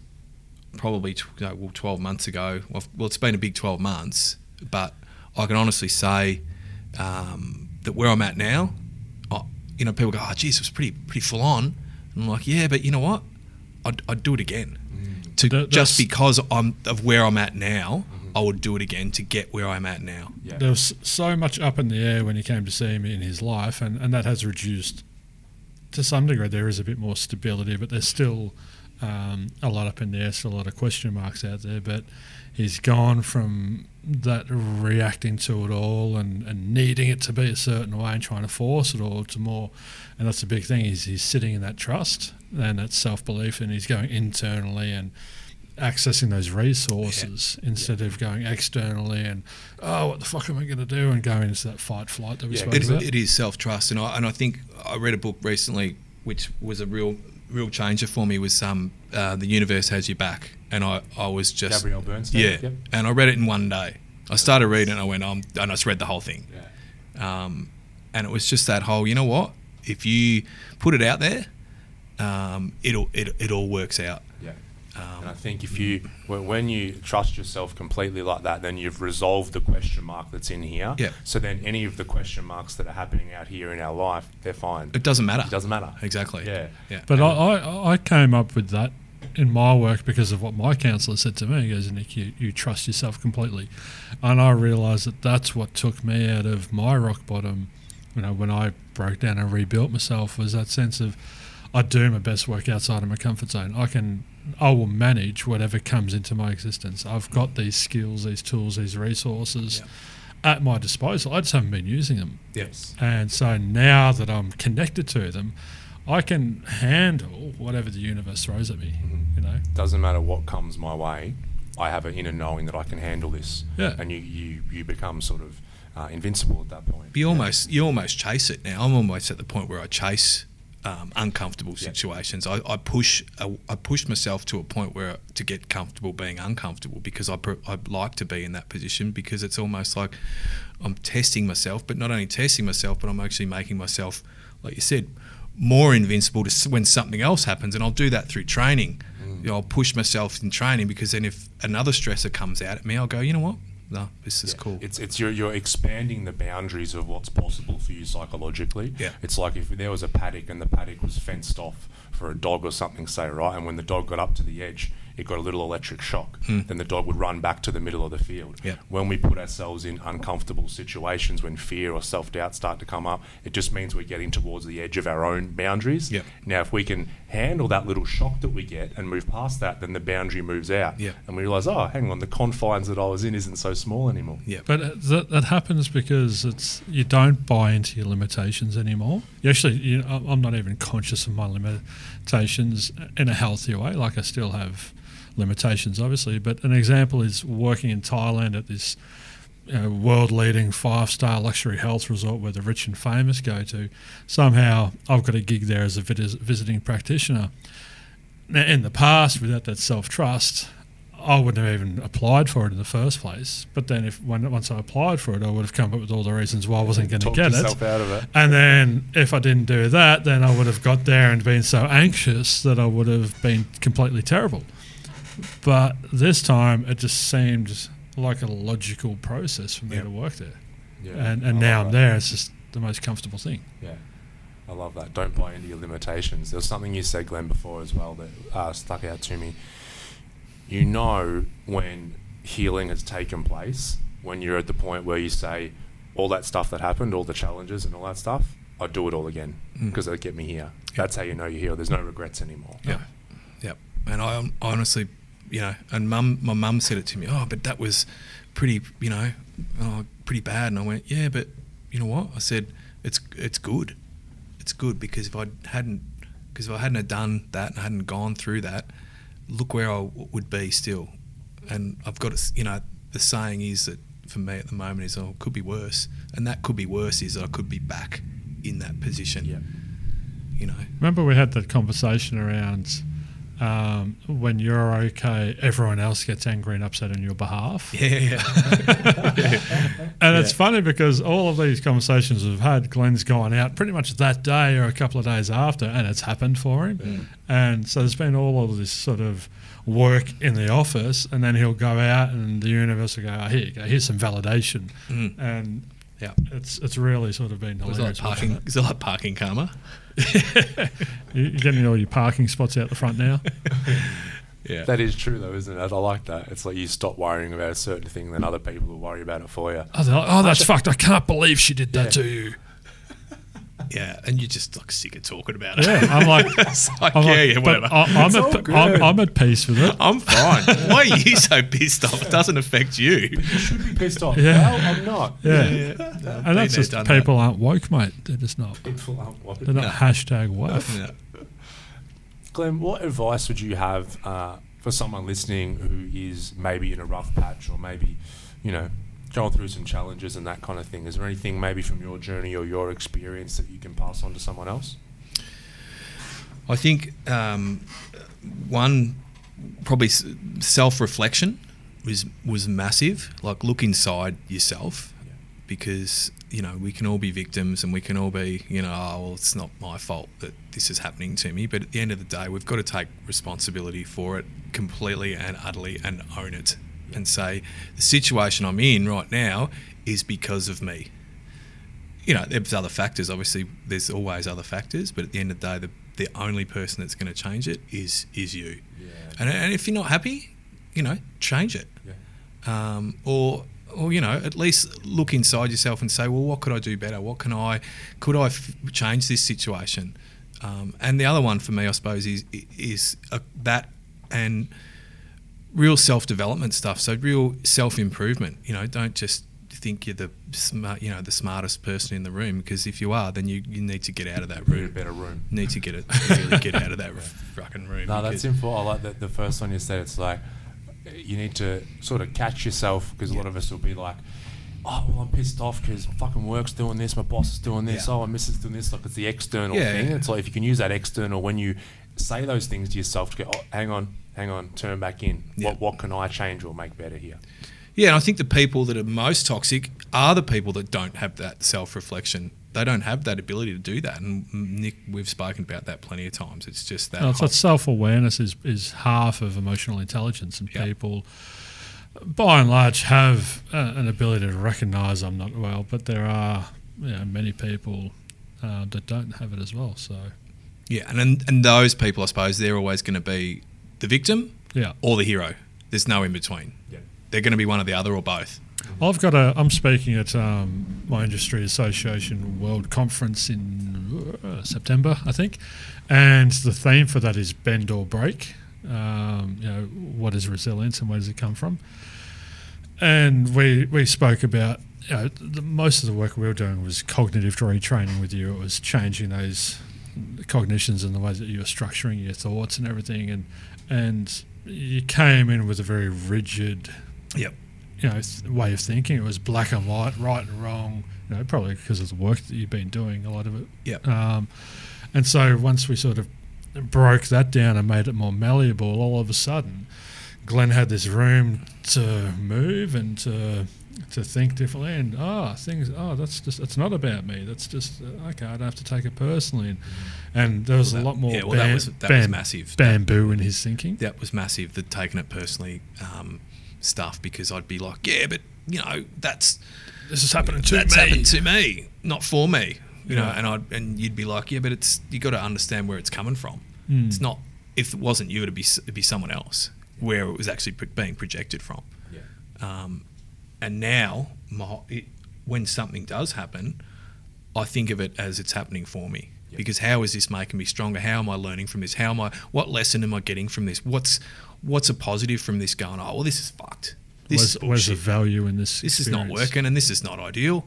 [0.76, 2.60] probably tw- no, well, 12 months ago.
[2.70, 4.36] Well, well, it's been a big 12 months,
[4.70, 4.94] but
[5.36, 6.40] I can honestly say
[6.98, 8.72] um, that where I'm at now,
[9.30, 9.42] I,
[9.78, 11.74] you know, people go, "Oh, geez, it was pretty pretty full on,"
[12.14, 13.22] and I'm like, "Yeah, but you know what?
[13.84, 14.78] I'd, I'd do it again."
[15.36, 18.04] To That- just because I'm of where I'm at now,
[18.34, 20.32] I would do it again to get where I'm at now.
[20.42, 20.58] Yeah.
[20.58, 23.20] There was so much up in the air when he came to see me in
[23.20, 25.04] his life, and, and that has reduced
[25.92, 26.48] to some degree.
[26.48, 28.54] There is a bit more stability, but there's still
[29.00, 31.80] um, a lot up in the air, still a lot of question marks out there.
[31.80, 32.04] But
[32.52, 37.56] he's gone from that reacting to it all and, and needing it to be a
[37.56, 39.70] certain way and trying to force it all to more.
[40.18, 43.60] And that's the big thing is he's sitting in that trust and that self belief,
[43.60, 45.10] and he's going internally and
[45.78, 49.42] accessing those resources instead of going externally and
[49.80, 52.40] oh what the fuck am I going to do and going into that fight flight
[52.40, 53.02] that we Yeah, spoke It, about.
[53.02, 56.50] it is self trust, and I and I think I read a book recently which
[56.60, 57.16] was a real
[57.50, 58.38] real changer for me.
[58.38, 62.40] Was um uh, the universe has your back, and I I was just Gabrielle Bernstein.
[62.42, 62.72] yeah, Yep.
[62.92, 63.96] and I read it in one day.
[64.30, 67.44] I started reading, and I went um and I just read the whole thing, Yeah.
[67.44, 67.70] um,
[68.14, 69.52] and it was just that whole you know what
[69.84, 70.42] if you
[70.78, 71.46] put it out there,
[72.18, 74.22] um it'll it it all works out.
[74.96, 75.02] Yeah.
[75.02, 78.76] Um, And I think if you, when when you trust yourself completely like that, then
[78.76, 80.94] you've resolved the question mark that's in here.
[80.98, 81.10] Yeah.
[81.24, 84.28] So then any of the question marks that are happening out here in our life,
[84.42, 84.90] they're fine.
[84.94, 85.44] it doesn't matter.
[85.46, 85.92] It doesn't matter.
[86.02, 86.44] Exactly.
[86.46, 86.66] Yeah.
[86.90, 87.02] Yeah.
[87.06, 88.92] But I, I, I came up with that
[89.36, 91.62] in my work because of what my counsellor said to me.
[91.62, 93.68] He goes, Nick, you, you trust yourself completely.
[94.22, 97.68] And I realised that that's what took me out of my rock bottom,
[98.14, 101.16] you know, when I broke down and rebuilt myself was that sense of
[101.72, 103.72] I do my best work outside of my comfort zone.
[103.74, 104.24] I can,
[104.60, 107.06] I will manage whatever comes into my existence.
[107.06, 109.82] I've got these skills, these tools, these resources
[110.44, 111.32] at my disposal.
[111.32, 112.40] I just haven't been using them.
[112.54, 112.94] Yes.
[113.00, 115.54] And so now that I'm connected to them,
[116.06, 118.94] I can handle whatever the universe throws at me.
[119.36, 121.34] You know, Doesn't matter what comes my way,
[121.78, 123.64] I have an inner knowing that I can handle this.
[123.78, 123.94] Yeah.
[123.98, 125.60] And you, you, you become sort of
[125.96, 127.10] uh, invincible at that point.
[127.14, 128.82] you almost you almost chase it now.
[128.82, 130.46] I'm almost at the point where I chase
[130.84, 132.46] um, uncomfortable situations.
[132.46, 136.38] I, I push I, I push myself to a point where to get comfortable being
[136.38, 140.16] uncomfortable because I I like to be in that position because it's almost like
[140.84, 144.22] I'm testing myself, but not only testing myself, but I'm actually making myself,
[144.62, 145.08] like you said,
[145.56, 149.02] more invincible to when something else happens, and I'll do that through training.
[149.42, 152.84] You know, I'll push myself in training because then if another stressor comes out at
[152.84, 153.56] me, I'll go, you know what?
[153.92, 154.58] No, this is Yeah.
[154.60, 154.78] cool.
[154.80, 158.94] It's it's you're, you're expanding the boundaries of what's possible for you psychologically.
[158.98, 159.10] Yeah.
[159.22, 162.34] It's like if there was a paddock and the paddock was fenced off for a
[162.34, 165.26] dog or something, say right, and when the dog got up to the edge, it
[165.26, 166.42] got a little electric shock.
[166.46, 166.60] Hmm.
[166.68, 168.60] Then the dog would run back to the middle of the field.
[168.64, 168.76] Yeah.
[168.88, 173.06] When we put ourselves in uncomfortable situations, when fear or self doubt start to come
[173.06, 176.10] up, it just means we're getting towards the edge of our own boundaries.
[176.10, 176.22] Yeah.
[176.46, 179.80] Now, if we can handle that little shock that we get and move past that,
[179.80, 181.00] then the boundary moves out.
[181.00, 181.12] Yeah.
[181.26, 184.10] And we realize, oh, hang on, the confines that I was in isn't so small
[184.10, 184.38] anymore.
[184.46, 184.60] yeah.
[184.66, 189.22] but uh, that, that happens because it's you don't buy into your limitations anymore.
[189.40, 193.94] You actually, you I'm I'm not even conscious of my limitations in a healthier way.
[193.94, 194.92] Like I still have
[195.36, 196.38] limitations, obviously.
[196.38, 198.96] But an example is working in Thailand at this
[199.66, 203.88] you know, world-leading five-star luxury health resort where the rich and famous go to.
[204.26, 207.50] Somehow, I've got a gig there as a vis- visiting practitioner.
[208.48, 210.68] Now, in the past, without that self-trust,
[211.24, 213.66] I wouldn't have even applied for it in the first place.
[213.74, 216.10] But then, if when once I applied for it, I would have come up with
[216.10, 217.86] all the reasons why I wasn't going to get yourself it.
[217.86, 218.24] out of it.
[218.34, 221.62] And then, if I didn't do that, then I would have got there and been
[221.62, 224.64] so anxious that I would have been completely terrible.
[225.64, 230.02] But this time, it just seemed like a logical process for me Yeah.
[230.02, 230.54] to work there.
[231.02, 231.92] Yeah, And I and now I'm that.
[231.92, 232.16] there.
[232.16, 233.60] It's just the most comfortable thing.
[233.82, 233.94] Yeah,
[234.68, 235.12] I love that.
[235.14, 236.50] Don't buy into your limitations.
[236.50, 239.54] There was something you said, Glenn, before as well that uh, stuck out to me.
[240.68, 245.72] You know when healing has taken place, when you're at the point where you say,
[246.14, 249.14] all that stuff that happened, all the challenges and all that stuff, I'd do it
[249.14, 249.90] all again Mm.
[249.90, 250.70] because it'll get me here.
[250.94, 251.76] That's how you know you're here.
[251.76, 252.78] There's no regrets anymore.
[252.84, 253.00] Yeah.
[253.62, 253.78] Yep.
[254.06, 255.08] And I um, honestly,
[255.52, 257.26] you know, and mum, my mum said it to me.
[257.28, 258.06] Oh, but that was
[258.54, 259.32] pretty, you know,
[259.82, 260.72] oh, pretty bad.
[260.72, 261.46] And I went, yeah, but
[261.90, 262.28] you know what?
[262.34, 262.72] I said
[263.04, 263.94] it's it's good.
[264.58, 266.00] It's good because if I hadn't,
[266.52, 268.86] because if I hadn't have done that and I hadn't gone through that,
[269.46, 271.08] look where I w- would be still.
[271.68, 272.80] And I've got you know,
[273.12, 273.98] the saying is that
[274.28, 276.86] for me at the moment is, oh, it could be worse, and that could be
[276.86, 278.22] worse is I could be back
[278.64, 279.44] in that position.
[279.44, 279.58] Yeah.
[280.58, 280.86] You know.
[280.98, 283.02] Remember, we had that conversation around
[283.62, 287.94] um, when you're okay, everyone else gets angry and upset on your behalf.
[287.94, 289.60] Yeah, yeah.
[290.20, 294.14] And it's funny because all of these conversations we've had, Glenn's gone out pretty much
[294.16, 297.28] that day or a couple of days after, and it's happened for him.
[297.48, 299.48] And so there's been all of this sort of
[299.86, 303.48] work in the office, and then he'll go out, and the universe will go, oh,
[303.48, 305.34] "Here you go, here's some validation," Mm.
[305.38, 305.82] and
[306.22, 306.32] Yeah.
[306.52, 308.18] it's it's really sort of been Was hilarious.
[308.20, 308.62] it like parking?
[308.66, 309.70] Is it like parking karma?
[311.34, 313.40] You- You're getting all your parking spots out the front now.
[314.64, 314.84] Yeah.
[314.84, 315.80] That is true, though, isn't it?
[315.92, 316.46] I like that.
[316.46, 319.40] It's like you stop worrying about a certain thing, then other people will worry about
[319.40, 319.78] it for you.
[319.92, 320.86] Oh, like, oh that's fucked.
[320.86, 322.22] I can't believe she did that Yeah.
[322.22, 322.54] to you.
[323.94, 325.86] Yeah, and you're just like sick of talking about it.
[325.86, 327.88] Yeah, I'm like, like, I'm yeah, like, yeah, whatever.
[327.90, 329.02] I, I'm, It's at, all I'm.
[329.02, 329.94] I'm at peace with it.
[330.00, 330.64] I'm fine.
[330.88, 332.22] Why are you so pissed off?
[332.22, 333.12] It doesn't affect you.
[333.12, 334.36] You should be pissed off.
[334.36, 334.70] Yeah.
[334.72, 335.36] Well, I'm not.
[335.42, 335.62] Yeah.
[335.68, 337.18] Been And that's there, just done that.
[337.18, 338.12] people aren't woke, mate.
[338.24, 338.82] They're just not.
[338.82, 339.60] People aren't worried.
[339.60, 339.88] They're not No.
[339.90, 340.82] hashtag woke.
[340.96, 341.10] Yeah.
[342.52, 347.04] Glenn, what advice would you have uh, for someone listening who is maybe in a
[347.04, 348.16] rough patch or maybe,
[348.62, 348.90] you know,
[349.32, 351.06] going through some challenges and that kind of thing?
[351.06, 354.34] Is there anything maybe from your journey or your experience that you can pass on
[354.34, 354.96] to someone else?
[356.68, 357.80] I think um,
[358.68, 359.16] one
[359.84, 361.58] probably self reflection
[362.04, 363.34] was was massive.
[363.42, 365.12] Like look inside yourself,
[365.66, 368.92] because you know we can all be victims and we can all be you know
[368.92, 371.66] oh well it's not my fault that this is happening to me.
[371.66, 375.34] But at the end of the day, we've got to take responsibility for it completely
[375.34, 376.76] and utterly and own it
[377.14, 377.62] and say
[377.96, 379.70] the situation I'm in right now
[380.06, 381.10] is because of me
[382.24, 383.30] you know, there's other factors.
[383.30, 386.64] Obviously, there's always other factors, but at the end of the day, the, the only
[386.64, 388.80] person that's going to change it is is you.
[389.00, 389.08] Yeah.
[389.38, 390.50] And, and if you're not happy,
[390.94, 391.88] you know, change it.
[392.06, 392.12] Yeah.
[392.66, 396.72] Um, or or you know, at least look inside yourself and say, well, what could
[396.72, 397.20] I do better?
[397.20, 397.80] What can I
[398.20, 400.16] could I f- change this situation?
[400.62, 402.44] Um, and the other one for me, I suppose, is
[402.78, 403.88] is uh, that
[404.30, 404.68] and
[405.74, 407.00] real self development stuff.
[407.00, 408.58] So real self improvement.
[408.64, 412.30] You know, don't just think you're the smart, you know, the smartest person in the
[412.30, 414.82] room because if you are, then you, you need to get out of that room.
[414.82, 415.44] Need a better room.
[415.50, 417.14] Need to get it, really get out of that
[417.56, 418.06] fucking room.
[418.06, 418.74] No, that's simple.
[418.76, 420.00] I like that the first one you said.
[420.02, 420.38] It's like
[421.14, 424.16] you need to sort of catch yourself because a lot of us will be like,
[424.84, 428.06] "Oh, well, I'm pissed off because fucking work's doing this, my boss is doing this,
[428.06, 428.14] Yeah.
[428.14, 429.92] oh, my missus is doing this." Like it's the external Yeah.
[429.92, 430.12] thing.
[430.12, 431.74] It's like if you can use that external when you
[432.14, 435.44] say those things to yourself to go, "Oh, hang on, hang on, turn back in.
[435.56, 435.68] Yeah.
[435.70, 437.38] What what can I change or make better here?"
[437.94, 441.16] Yeah, and I think the people that are most toxic are the people that don't
[441.16, 442.50] have that self reflection.
[442.72, 444.20] They don't have that ability to do that.
[444.22, 446.66] And Nick, we've spoken about that plenty of times.
[446.66, 447.20] It's just that.
[447.20, 450.84] No, it's whole- that self awareness is, is half of emotional intelligence, and Yeah.
[450.86, 451.26] people,
[452.24, 456.68] by and large, have uh, an ability to recognise I'm not well, but there are
[456.98, 458.12] you know, many people
[458.62, 459.96] uh, that don't have it as well.
[459.96, 460.16] So,
[460.88, 463.62] yeah, and, and and those people, I suppose, they're always going to be
[464.02, 464.92] the victim yeah.
[465.00, 465.54] or the hero.
[465.90, 466.72] There's no in between.
[466.90, 466.98] Yeah.
[467.30, 468.60] They're going to be one or the other or both.
[469.00, 469.54] I've got a.
[469.56, 475.58] I'm speaking at um, my industry association world conference in uh, September, I think,
[476.10, 478.54] and the theme for that is bend or break.
[478.84, 481.78] Um, you know, what is resilience and where does it come from?
[483.00, 486.82] And we we spoke about you know, the, most of the work we were doing
[486.82, 488.52] was cognitive retraining with you.
[488.52, 489.78] It was changing those
[490.46, 493.44] cognitions and the ways that you were structuring your thoughts and everything, and
[493.90, 496.88] and you came in with a very rigid
[497.36, 497.54] Yep.
[497.98, 499.16] you know th- way of thinking.
[499.16, 501.04] It was black and white, right and wrong.
[501.30, 503.66] You know, probably because of the work that you've been doing, a lot of it.
[503.84, 504.06] Yep.
[504.06, 504.48] Um,
[505.14, 506.28] and so once we sort of
[506.74, 509.86] broke that down and made it more malleable, all of a sudden,
[510.46, 513.66] Glenn had this room to move and to
[514.10, 518.00] to think differently and oh things oh that's just it's not about me that's just
[518.00, 519.78] uh, okay I don't have to take it personally and,
[520.34, 522.74] and there was Well, a lot more yeah, well, that was- that was massive.
[522.76, 524.74] bamboo in his thinking that was massive.
[524.74, 526.40] The taking it personally um,
[526.80, 529.58] stuff because I'd be like, yeah, but you know that's
[530.10, 532.78] this is happening to that's me happened to me, not for me.
[533.06, 535.88] You know, and I and you'd be like, yeah, but it's you got to understand
[535.88, 536.60] where it's coming from.
[536.88, 537.06] Mm.
[537.08, 537.38] It's not
[537.76, 540.88] if it wasn't you, it'd be it'd be someone else where it was actually pro-
[540.88, 541.82] being projected from.
[542.12, 542.20] Yeah.
[542.60, 543.04] Um,
[543.60, 545.04] and now, my, it,
[545.44, 546.80] when something does happen,
[547.56, 549.30] I think of it as it's happening for me.
[549.52, 549.56] Yeah.
[549.58, 551.00] Because how is this making me stronger?
[551.00, 551.94] How am I learning from this?
[551.94, 552.32] How am I?
[552.50, 553.84] What lesson am I getting from this?
[553.84, 554.18] What's
[554.62, 555.74] what's a positive from this?
[555.74, 556.96] Going, oh well, this is fucked.
[557.28, 560.02] This where's, is where's the value in this This is not working, and this is
[560.02, 560.64] not ideal.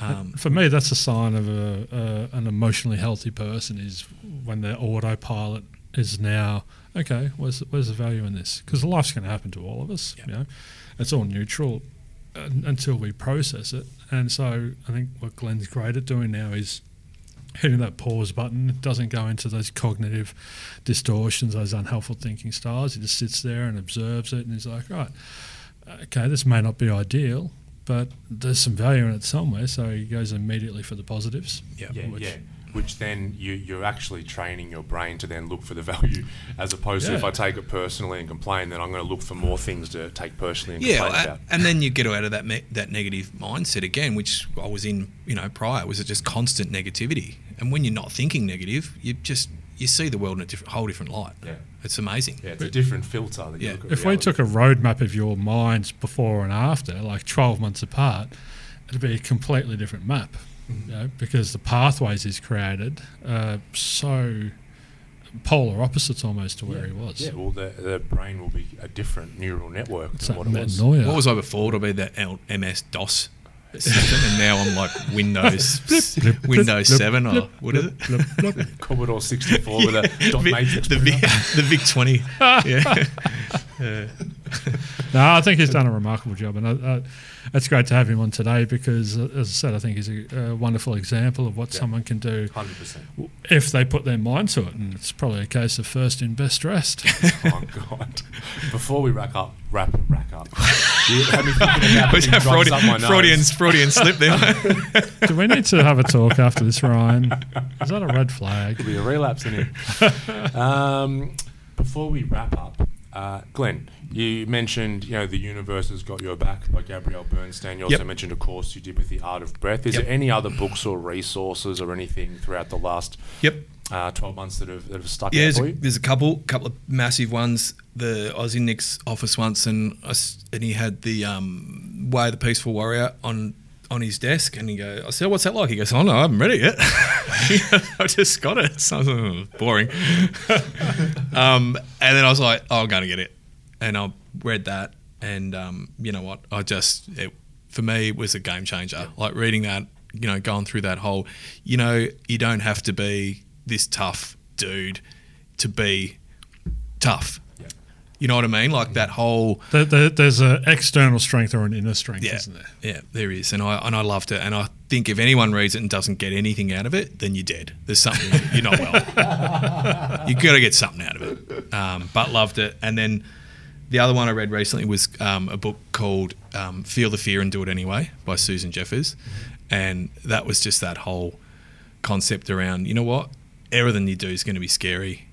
[0.00, 1.86] Um, For me, that's a sign of a,
[2.32, 4.02] a an emotionally healthy person is
[4.44, 6.64] when their autopilot is now
[6.96, 7.30] okay.
[7.36, 8.62] Where's where's the value in this?
[8.64, 10.14] Because life's going to happen to all of us.
[10.18, 10.24] Yeah.
[10.26, 10.46] You know,
[10.98, 11.82] it's all neutral
[12.34, 13.86] until we process it.
[14.10, 16.82] And so I think what Glenn's great at doing now is
[17.56, 18.70] hitting that pause button.
[18.70, 20.34] It doesn't go into those cognitive
[20.84, 22.94] distortions, those unhelpful thinking styles.
[22.94, 25.10] He just sits there and observes it, and he's like, right,
[26.02, 27.50] okay, this may not be ideal,
[27.84, 29.66] but there's some value in it somewhere.
[29.66, 31.62] So he goes immediately for the positives.
[31.76, 31.88] yeah.
[31.92, 32.36] Yeah, Which- yeah.
[32.72, 36.24] Which then you, you're actually training your brain to then look for the value,
[36.58, 39.22] as opposed to if I take it personally and complain, then I'm going to look
[39.22, 41.40] for more things to take personally and Yeah, complain a- about.
[41.52, 44.84] and then you get out of that me- that negative mindset again, which I was
[44.84, 45.86] in, you know, prior.
[45.86, 47.36] Was it just constant negativity?
[47.58, 50.72] And when you're not thinking negative, you just you see the world in a different,
[50.72, 51.32] whole different light.
[51.44, 51.54] Yeah.
[51.82, 52.40] It's amazing.
[52.44, 53.72] Yeah, it's a different filter that you Yeah.
[53.74, 57.60] look at If we took a roadmap of your minds before and after, like 12
[57.60, 58.28] months apart,
[58.88, 60.36] it'd be a completely different map.
[60.70, 60.90] Mm-hmm.
[60.90, 64.50] You know, because the pathways he's created are so
[65.42, 67.20] polar opposites almost to where he was.
[67.20, 70.50] Yeah, well, the, the brain will be a different neural network It's than what it
[70.52, 70.80] was.
[70.80, 71.06] metanoia.
[71.06, 71.68] What was I before?
[71.68, 73.28] It'll be the L- MS DOS
[73.82, 78.68] system, and now I'm like Windows blip, blip, Windows Seven or what is it?
[78.80, 80.88] Commodore 64 with a dot Vic- matrix.
[80.88, 81.20] the Vic,
[81.56, 82.22] the Vic 20.
[83.80, 84.06] Yeah.
[85.14, 87.00] No, I think he's done a remarkable job, and uh, uh,
[87.52, 90.08] it's great to have him on today because, uh, as I said, I think he's
[90.08, 91.80] a, a wonderful example of what Yeah.
[91.80, 93.28] someone can do 100%.
[93.48, 94.74] if they put their mind to it.
[94.74, 97.04] And it's probably a case of first in, best dressed.
[97.44, 98.22] Oh, God.
[98.72, 100.48] Before we rack up, wrap, and rack up.
[101.10, 103.50] You had me thinking about Was that drugs up my Freudian, nose.
[103.52, 105.28] Freudian, Freudian slip there?
[105.28, 107.30] Do we need to have a talk after this, Ryan?
[107.82, 108.78] Is that a red flag?
[108.78, 109.70] Could be a relapse in here.
[110.54, 111.36] um,
[111.76, 116.36] before we wrap up, uh, Glenn, you mentioned you know the universe has got your
[116.36, 117.78] back by Gabrielle Bernstein.
[117.78, 118.06] You also Yep.
[118.06, 119.86] mentioned a course you did with the Art of Breath.
[119.86, 120.04] Is Yep.
[120.04, 123.54] there any other books or resources or anything throughout the last yep.
[123.90, 125.76] uh, twelve months that have that have stuck Yeah, out there's for a, you?
[125.80, 127.74] there's a couple, couple of massive ones.
[127.96, 130.12] The I was in Nick's office once, and I
[130.52, 133.54] and he had the um, Way of the Peaceful Warrior on
[133.90, 136.12] on his desk, and he go, I said, "What's that like?" He goes, "Oh no,
[136.12, 136.74] I haven't read it yet.
[137.98, 139.88] I just got it." So I was like, "Oh, boring.
[141.34, 143.33] um, and then I was like, oh, "I'm going to get it,"
[143.84, 144.12] and I
[144.42, 146.40] read that, and um, you know what?
[146.50, 147.32] I just it,
[147.68, 149.08] for me it was a game changer.
[149.16, 151.26] Like reading that, you know, going through that whole,
[151.64, 155.00] you know, you don't have to be this tough dude
[155.58, 156.16] to be
[156.98, 157.40] tough.
[157.60, 157.66] Yeah.
[158.18, 158.70] You know what I mean?
[158.70, 162.54] Like that whole There, there, there's an external strength or an inner strength, yeah, isn't
[162.54, 162.68] there?
[162.80, 165.74] yeah, there is, and I and I loved it, and I think if anyone reads
[165.74, 167.72] it and doesn't get anything out of it, then you're dead.
[167.84, 168.94] There's something you're not well.
[170.28, 171.74] you got to get something out of it.
[171.74, 173.24] Um, but loved it, and then
[173.90, 177.40] the other one I read recently was um, a book called um, "Feel the Fear
[177.40, 179.16] and Do It Anyway" by Susan Jeffers,
[179.70, 181.38] and that was just that whole
[182.02, 183.30] concept around you know what?
[183.72, 185.26] Everything you do is going to be scary.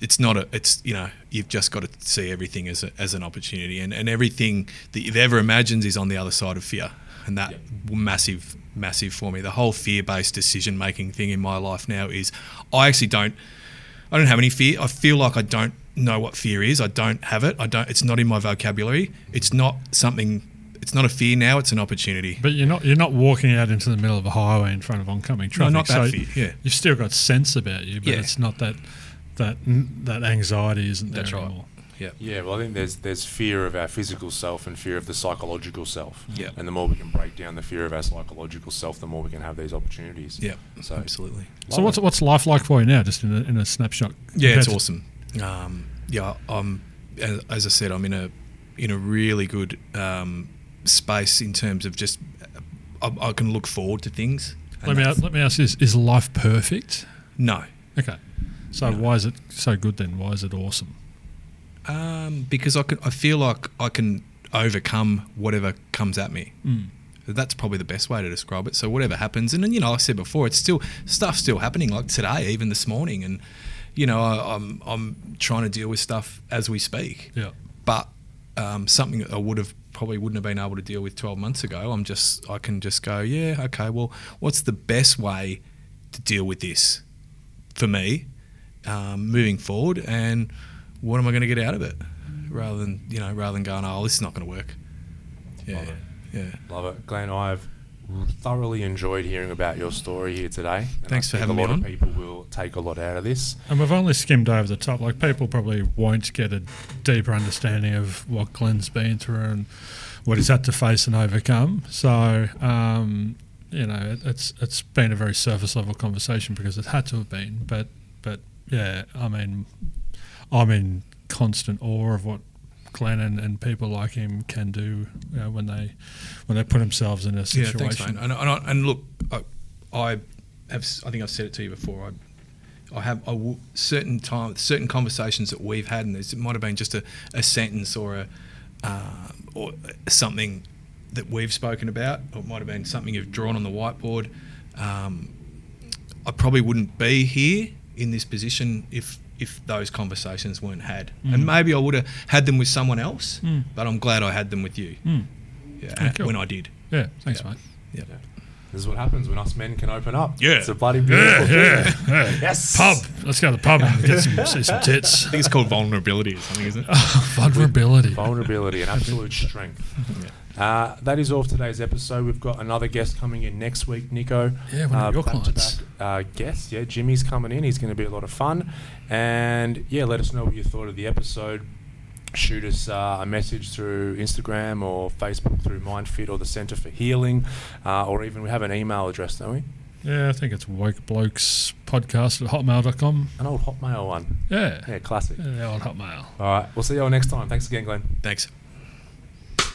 [0.00, 3.14] It's not a it's you know you've just got to see everything as, a, as
[3.14, 3.80] an opportunity.
[3.80, 6.92] And, and everything that you've ever imagined is on the other side of fear.
[7.26, 7.54] And that
[7.90, 9.40] massive massive for me.
[9.40, 12.32] The whole fear-based decision making thing in my life now is
[12.72, 13.34] i actually don't
[14.10, 14.80] i don't have any fear.
[14.80, 17.88] I feel like i don't know what fear is i don't have it i don't
[17.88, 20.42] it's not in my vocabulary it's not something
[20.82, 23.68] it's not a fear now it's an opportunity But you're not you're not walking out
[23.70, 25.72] into the middle of a highway in front of oncoming traffic.
[25.72, 26.52] No, not that so fear, yeah.
[26.62, 28.18] You've still got sense about you, but Yeah.
[28.20, 28.74] it's not that
[29.36, 31.64] that that anxiety isn't there that's right anymore.
[31.98, 35.06] yeah Yeah, well, I think there's there's fear of our physical self and fear of
[35.06, 36.24] the psychological self.
[36.34, 36.50] Yeah.
[36.56, 39.22] And the more we can break down the fear of our psychological self, the more
[39.22, 40.38] we can have these opportunities.
[40.40, 43.02] yeah So absolutely So what's what's life like for you now?
[43.02, 44.12] Just in a, in a snapshot.
[44.36, 45.04] Yeah, it's to- awesome.
[45.42, 46.82] Um, yeah, I'm
[47.50, 48.30] as, I said, I'm in a
[48.76, 50.48] in a really good um,
[50.84, 52.18] space in terms of just
[53.02, 54.56] I, I can look forward to things.
[54.86, 57.06] Let me let me ask this: Is life perfect?
[57.38, 57.64] no,
[57.98, 58.16] Okay.
[58.70, 58.98] So No.
[58.98, 60.18] why is it so good then?
[60.18, 60.96] Why is it awesome?
[61.86, 66.52] Um, because I can, I feel like I can overcome whatever comes at me.
[66.66, 66.86] Mm.
[67.26, 68.74] That's probably the best way to describe it.
[68.74, 71.58] So whatever happens, and then you know, like I said before, it's still stuff still
[71.58, 71.88] happening.
[71.90, 73.40] Like today, even this morning, and
[73.94, 77.32] you know, I, I'm I'm trying to deal with stuff as we speak.
[77.34, 77.50] Yeah.
[77.84, 78.08] But
[78.56, 81.38] um, something that I would have probably wouldn't have been able to deal with 12
[81.38, 81.92] months ago.
[81.92, 83.90] I'm just I can just go, yeah, okay.
[83.90, 85.60] Well, what's the best way
[86.12, 87.02] to deal with this
[87.74, 88.26] for me
[88.86, 90.52] um, moving forward, and
[91.00, 91.94] what am I going to get out of it,
[92.50, 94.74] rather than you know, rather than going, oh, this is not going to work.
[95.66, 95.94] Yeah, Love it.
[96.32, 96.44] yeah.
[96.68, 97.30] Love it, Glenn.
[97.30, 97.66] I've
[98.40, 100.86] thoroughly enjoyed hearing about your story here today.
[101.04, 101.78] Thanks for having a me lot on.
[101.80, 103.56] of people will take a lot out of this.
[103.68, 105.00] And we've only skimmed over the top.
[105.00, 106.62] Like people probably won't get a
[107.02, 109.66] deeper understanding of what Glenn's been through and
[110.24, 111.82] what he's had to face and overcome.
[111.90, 113.36] So, um,
[113.70, 117.16] you know, it, it's it's been a very surface level conversation because it had to
[117.16, 117.60] have been.
[117.66, 117.88] But
[118.22, 118.40] but
[118.70, 119.66] yeah, I mean,
[120.52, 122.40] I'm in constant awe of what
[122.94, 125.92] Glenn and, people like him can do you know, when they
[126.46, 127.80] when they put themselves in a situation.
[127.80, 128.22] Yeah, thanks, mate.
[128.22, 129.44] And, and, I- and look, I,
[129.92, 130.10] I
[130.70, 130.86] have.
[131.04, 132.12] I think I've said it to you before.
[132.92, 136.60] I, I have I certain time, certain conversations that we've had, and it might have
[136.60, 137.02] been just a,
[137.34, 138.28] a sentence or a
[138.82, 139.72] uh, or
[140.08, 140.62] something
[141.12, 144.30] that we've spoken about, or it might have been something you've drawn on the whiteboard.
[144.76, 145.28] Um,
[146.26, 151.44] I probably wouldn't be here in this position if if those conversations weren't had, and
[151.46, 153.40] maybe I would have had them with someone else.
[153.42, 153.64] Mm.
[153.76, 154.96] But I'm glad I had them with you.
[155.06, 155.24] Mm.
[155.80, 156.26] Yeah, Yeah, cool.
[156.26, 156.68] when I did.
[156.90, 157.50] Yeah, thanks, Yeah.
[157.50, 157.58] mate.
[157.92, 158.04] Yeah.
[158.72, 160.30] This is what happens when us men can open up.
[160.40, 160.58] Yeah.
[160.58, 162.08] It's a bloody beautiful Yeah, thing.
[162.08, 162.38] yeah, yeah.
[162.48, 162.76] Yes.
[162.76, 162.96] Pub.
[163.24, 165.26] Let's go to the pub and get some see some tits.
[165.26, 166.96] I think it's called vulnerability or something, isn't it?
[167.36, 168.10] Vulnerability.
[168.14, 169.80] Vulnerability and absolute strength.
[170.58, 172.24] Uh, that is all for today's episode.
[172.26, 174.52] We've got another guest coming in next week, Nico.
[174.72, 175.82] Yeah, one of Uh, your clients.
[175.98, 177.64] Uh, guest, yeah, Jimmy's coming in.
[177.64, 178.72] He's going to be a lot of fun.
[179.10, 181.62] And yeah, let us know what you thought of the episode.
[182.34, 186.88] Shoot us uh, a message through Instagram or Facebook through MindFit or the Centre for
[186.90, 187.44] Healing,
[187.86, 189.62] uh, or even we have an email address, don't we?
[190.02, 193.28] Yeah, I think it's woke blokes podcast at hotmail.com.
[193.38, 194.38] An old Hotmail one.
[194.50, 194.80] Yeah.
[194.86, 195.38] Yeah, classic.
[195.38, 196.26] Yeah, old hotmail.
[196.40, 197.48] All right, we'll see you all next time.
[197.48, 198.02] Thanks again, Glenn.
[198.22, 198.48] Thanks.